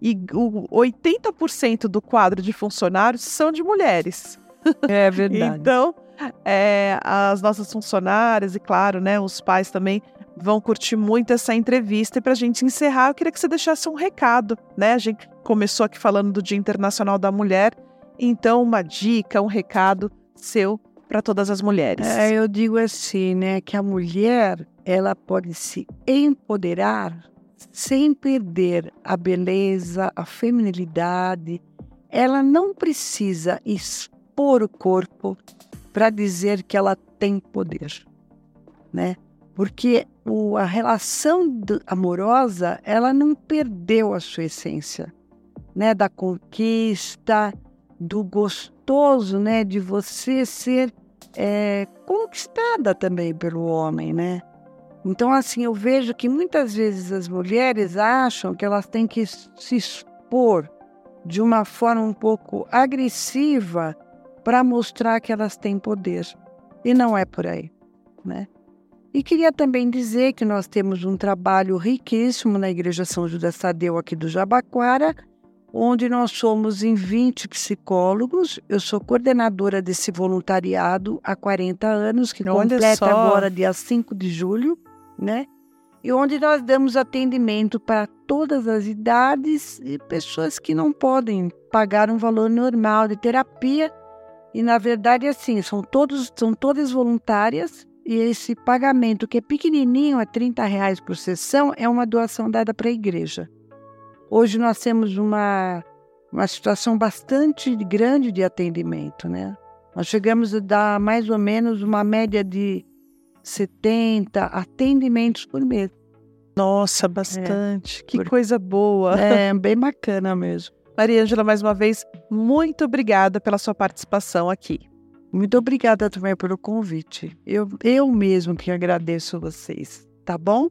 e 0.00 0.18
o 0.32 0.66
80% 0.68 1.82
do 1.82 2.02
quadro 2.02 2.42
de 2.42 2.52
funcionários 2.52 3.22
são 3.22 3.52
de 3.52 3.62
mulheres. 3.62 4.38
É 4.88 5.10
verdade. 5.10 5.58
então, 5.60 5.94
é, 6.44 6.98
as 7.04 7.40
nossas 7.40 7.72
funcionárias 7.72 8.56
e, 8.56 8.60
claro, 8.60 9.00
né, 9.00 9.20
os 9.20 9.40
pais 9.40 9.70
também 9.70 10.02
vão 10.36 10.60
curtir 10.60 10.96
muito 10.96 11.32
essa 11.32 11.54
entrevista. 11.54 12.18
E 12.18 12.22
para 12.22 12.32
a 12.32 12.36
gente 12.36 12.64
encerrar, 12.64 13.08
eu 13.08 13.14
queria 13.14 13.30
que 13.30 13.38
você 13.38 13.48
deixasse 13.48 13.88
um 13.88 13.94
recado. 13.94 14.58
Né? 14.76 14.94
A 14.94 14.98
gente 14.98 15.28
começou 15.44 15.84
aqui 15.84 15.98
falando 15.98 16.32
do 16.32 16.42
Dia 16.42 16.58
Internacional 16.58 17.18
da 17.18 17.30
Mulher 17.30 17.72
então, 18.24 18.62
uma 18.62 18.82
dica, 18.82 19.42
um 19.42 19.46
recado 19.46 20.10
seu 20.34 20.78
para 21.08 21.20
todas 21.20 21.50
as 21.50 21.60
mulheres. 21.60 22.06
É, 22.06 22.32
eu 22.32 22.48
digo 22.48 22.78
assim, 22.78 23.34
né, 23.34 23.60
que 23.60 23.76
a 23.76 23.82
mulher 23.82 24.66
ela 24.84 25.14
pode 25.14 25.52
se 25.54 25.86
empoderar 26.06 27.30
sem 27.70 28.14
perder 28.14 28.92
a 29.04 29.16
beleza, 29.16 30.10
a 30.16 30.24
feminilidade. 30.24 31.60
Ela 32.08 32.42
não 32.42 32.74
precisa 32.74 33.60
expor 33.64 34.62
o 34.62 34.68
corpo 34.68 35.36
para 35.92 36.10
dizer 36.10 36.62
que 36.62 36.76
ela 36.76 36.96
tem 37.18 37.38
poder, 37.38 38.04
né? 38.92 39.16
Porque 39.54 40.06
o, 40.24 40.56
a 40.56 40.64
relação 40.64 41.60
amorosa 41.86 42.80
ela 42.84 43.12
não 43.12 43.34
perdeu 43.34 44.14
a 44.14 44.20
sua 44.20 44.44
essência, 44.44 45.12
né? 45.74 45.92
Da 45.94 46.08
conquista, 46.08 47.52
do 48.02 48.24
gostoso, 48.24 49.38
né, 49.38 49.62
de 49.62 49.78
você 49.78 50.44
ser 50.44 50.92
é, 51.36 51.86
conquistada 52.04 52.94
também 52.94 53.32
pelo 53.32 53.64
homem, 53.64 54.12
né? 54.12 54.42
Então, 55.04 55.32
assim, 55.32 55.64
eu 55.64 55.74
vejo 55.74 56.14
que 56.14 56.28
muitas 56.28 56.74
vezes 56.74 57.10
as 57.12 57.28
mulheres 57.28 57.96
acham 57.96 58.54
que 58.54 58.64
elas 58.64 58.86
têm 58.86 59.06
que 59.06 59.24
se 59.26 59.76
expor 59.76 60.68
de 61.24 61.40
uma 61.40 61.64
forma 61.64 62.02
um 62.02 62.12
pouco 62.12 62.66
agressiva 62.70 63.96
para 64.44 64.62
mostrar 64.62 65.20
que 65.20 65.32
elas 65.32 65.56
têm 65.56 65.78
poder. 65.78 66.26
E 66.84 66.94
não 66.94 67.16
é 67.16 67.24
por 67.24 67.46
aí, 67.46 67.70
né? 68.24 68.46
E 69.14 69.22
queria 69.22 69.52
também 69.52 69.90
dizer 69.90 70.32
que 70.32 70.44
nós 70.44 70.66
temos 70.66 71.04
um 71.04 71.16
trabalho 71.16 71.76
riquíssimo 71.76 72.56
na 72.58 72.70
Igreja 72.70 73.04
São 73.04 73.28
Judas 73.28 73.58
Tadeu 73.58 73.98
aqui 73.98 74.16
do 74.16 74.28
Jabaquara, 74.28 75.14
onde 75.72 76.08
nós 76.08 76.30
somos 76.30 76.82
em 76.82 76.94
20 76.94 77.48
psicólogos. 77.48 78.60
Eu 78.68 78.78
sou 78.78 79.00
coordenadora 79.00 79.80
desse 79.80 80.10
voluntariado 80.10 81.20
há 81.24 81.34
40 81.34 81.86
anos, 81.86 82.32
que 82.32 82.42
Olha 82.42 82.52
completa 82.52 82.96
só. 82.96 83.06
agora 83.06 83.50
dia 83.50 83.72
5 83.72 84.14
de 84.14 84.28
julho, 84.30 84.78
né? 85.18 85.46
E 86.04 86.12
onde 86.12 86.38
nós 86.38 86.60
damos 86.62 86.96
atendimento 86.96 87.78
para 87.78 88.08
todas 88.26 88.66
as 88.66 88.86
idades 88.86 89.80
e 89.84 89.98
pessoas 89.98 90.58
que 90.58 90.74
não 90.74 90.92
podem 90.92 91.48
pagar 91.70 92.10
um 92.10 92.18
valor 92.18 92.50
normal 92.50 93.06
de 93.06 93.16
terapia. 93.16 93.90
E 94.52 94.62
na 94.62 94.78
verdade, 94.78 95.26
assim, 95.28 95.62
são, 95.62 95.80
todos, 95.80 96.30
são 96.34 96.52
todas 96.52 96.90
voluntárias 96.90 97.86
e 98.04 98.16
esse 98.16 98.56
pagamento, 98.56 99.28
que 99.28 99.38
é 99.38 99.40
pequenininho, 99.40 100.18
é 100.18 100.26
30 100.26 100.64
reais 100.64 101.00
por 101.00 101.16
sessão, 101.16 101.72
é 101.76 101.88
uma 101.88 102.04
doação 102.04 102.50
dada 102.50 102.74
para 102.74 102.88
a 102.88 102.92
igreja. 102.92 103.48
Hoje 104.34 104.56
nós 104.56 104.78
temos 104.78 105.18
uma, 105.18 105.84
uma 106.32 106.46
situação 106.46 106.96
bastante 106.96 107.76
grande 107.76 108.32
de 108.32 108.42
atendimento, 108.42 109.28
né? 109.28 109.54
Nós 109.94 110.06
chegamos 110.06 110.54
a 110.54 110.58
dar 110.58 110.98
mais 110.98 111.28
ou 111.28 111.36
menos 111.36 111.82
uma 111.82 112.02
média 112.02 112.42
de 112.42 112.82
70 113.42 114.46
atendimentos 114.46 115.44
por 115.44 115.60
mês. 115.60 115.90
Nossa, 116.56 117.06
bastante. 117.08 118.00
É, 118.00 118.04
que 118.06 118.24
coisa 118.24 118.58
boa. 118.58 119.20
É, 119.20 119.52
bem 119.52 119.76
bacana 119.76 120.34
mesmo. 120.34 120.74
Maria 120.96 121.22
Ângela, 121.22 121.44
mais 121.44 121.60
uma 121.60 121.74
vez, 121.74 122.02
muito 122.30 122.86
obrigada 122.86 123.38
pela 123.38 123.58
sua 123.58 123.74
participação 123.74 124.48
aqui. 124.48 124.80
Muito 125.30 125.58
obrigada 125.58 126.08
também 126.08 126.34
pelo 126.34 126.56
convite. 126.56 127.36
Eu, 127.44 127.68
eu 127.84 128.10
mesmo 128.10 128.56
que 128.56 128.70
agradeço 128.70 129.38
vocês, 129.38 130.08
tá 130.24 130.38
bom? 130.38 130.68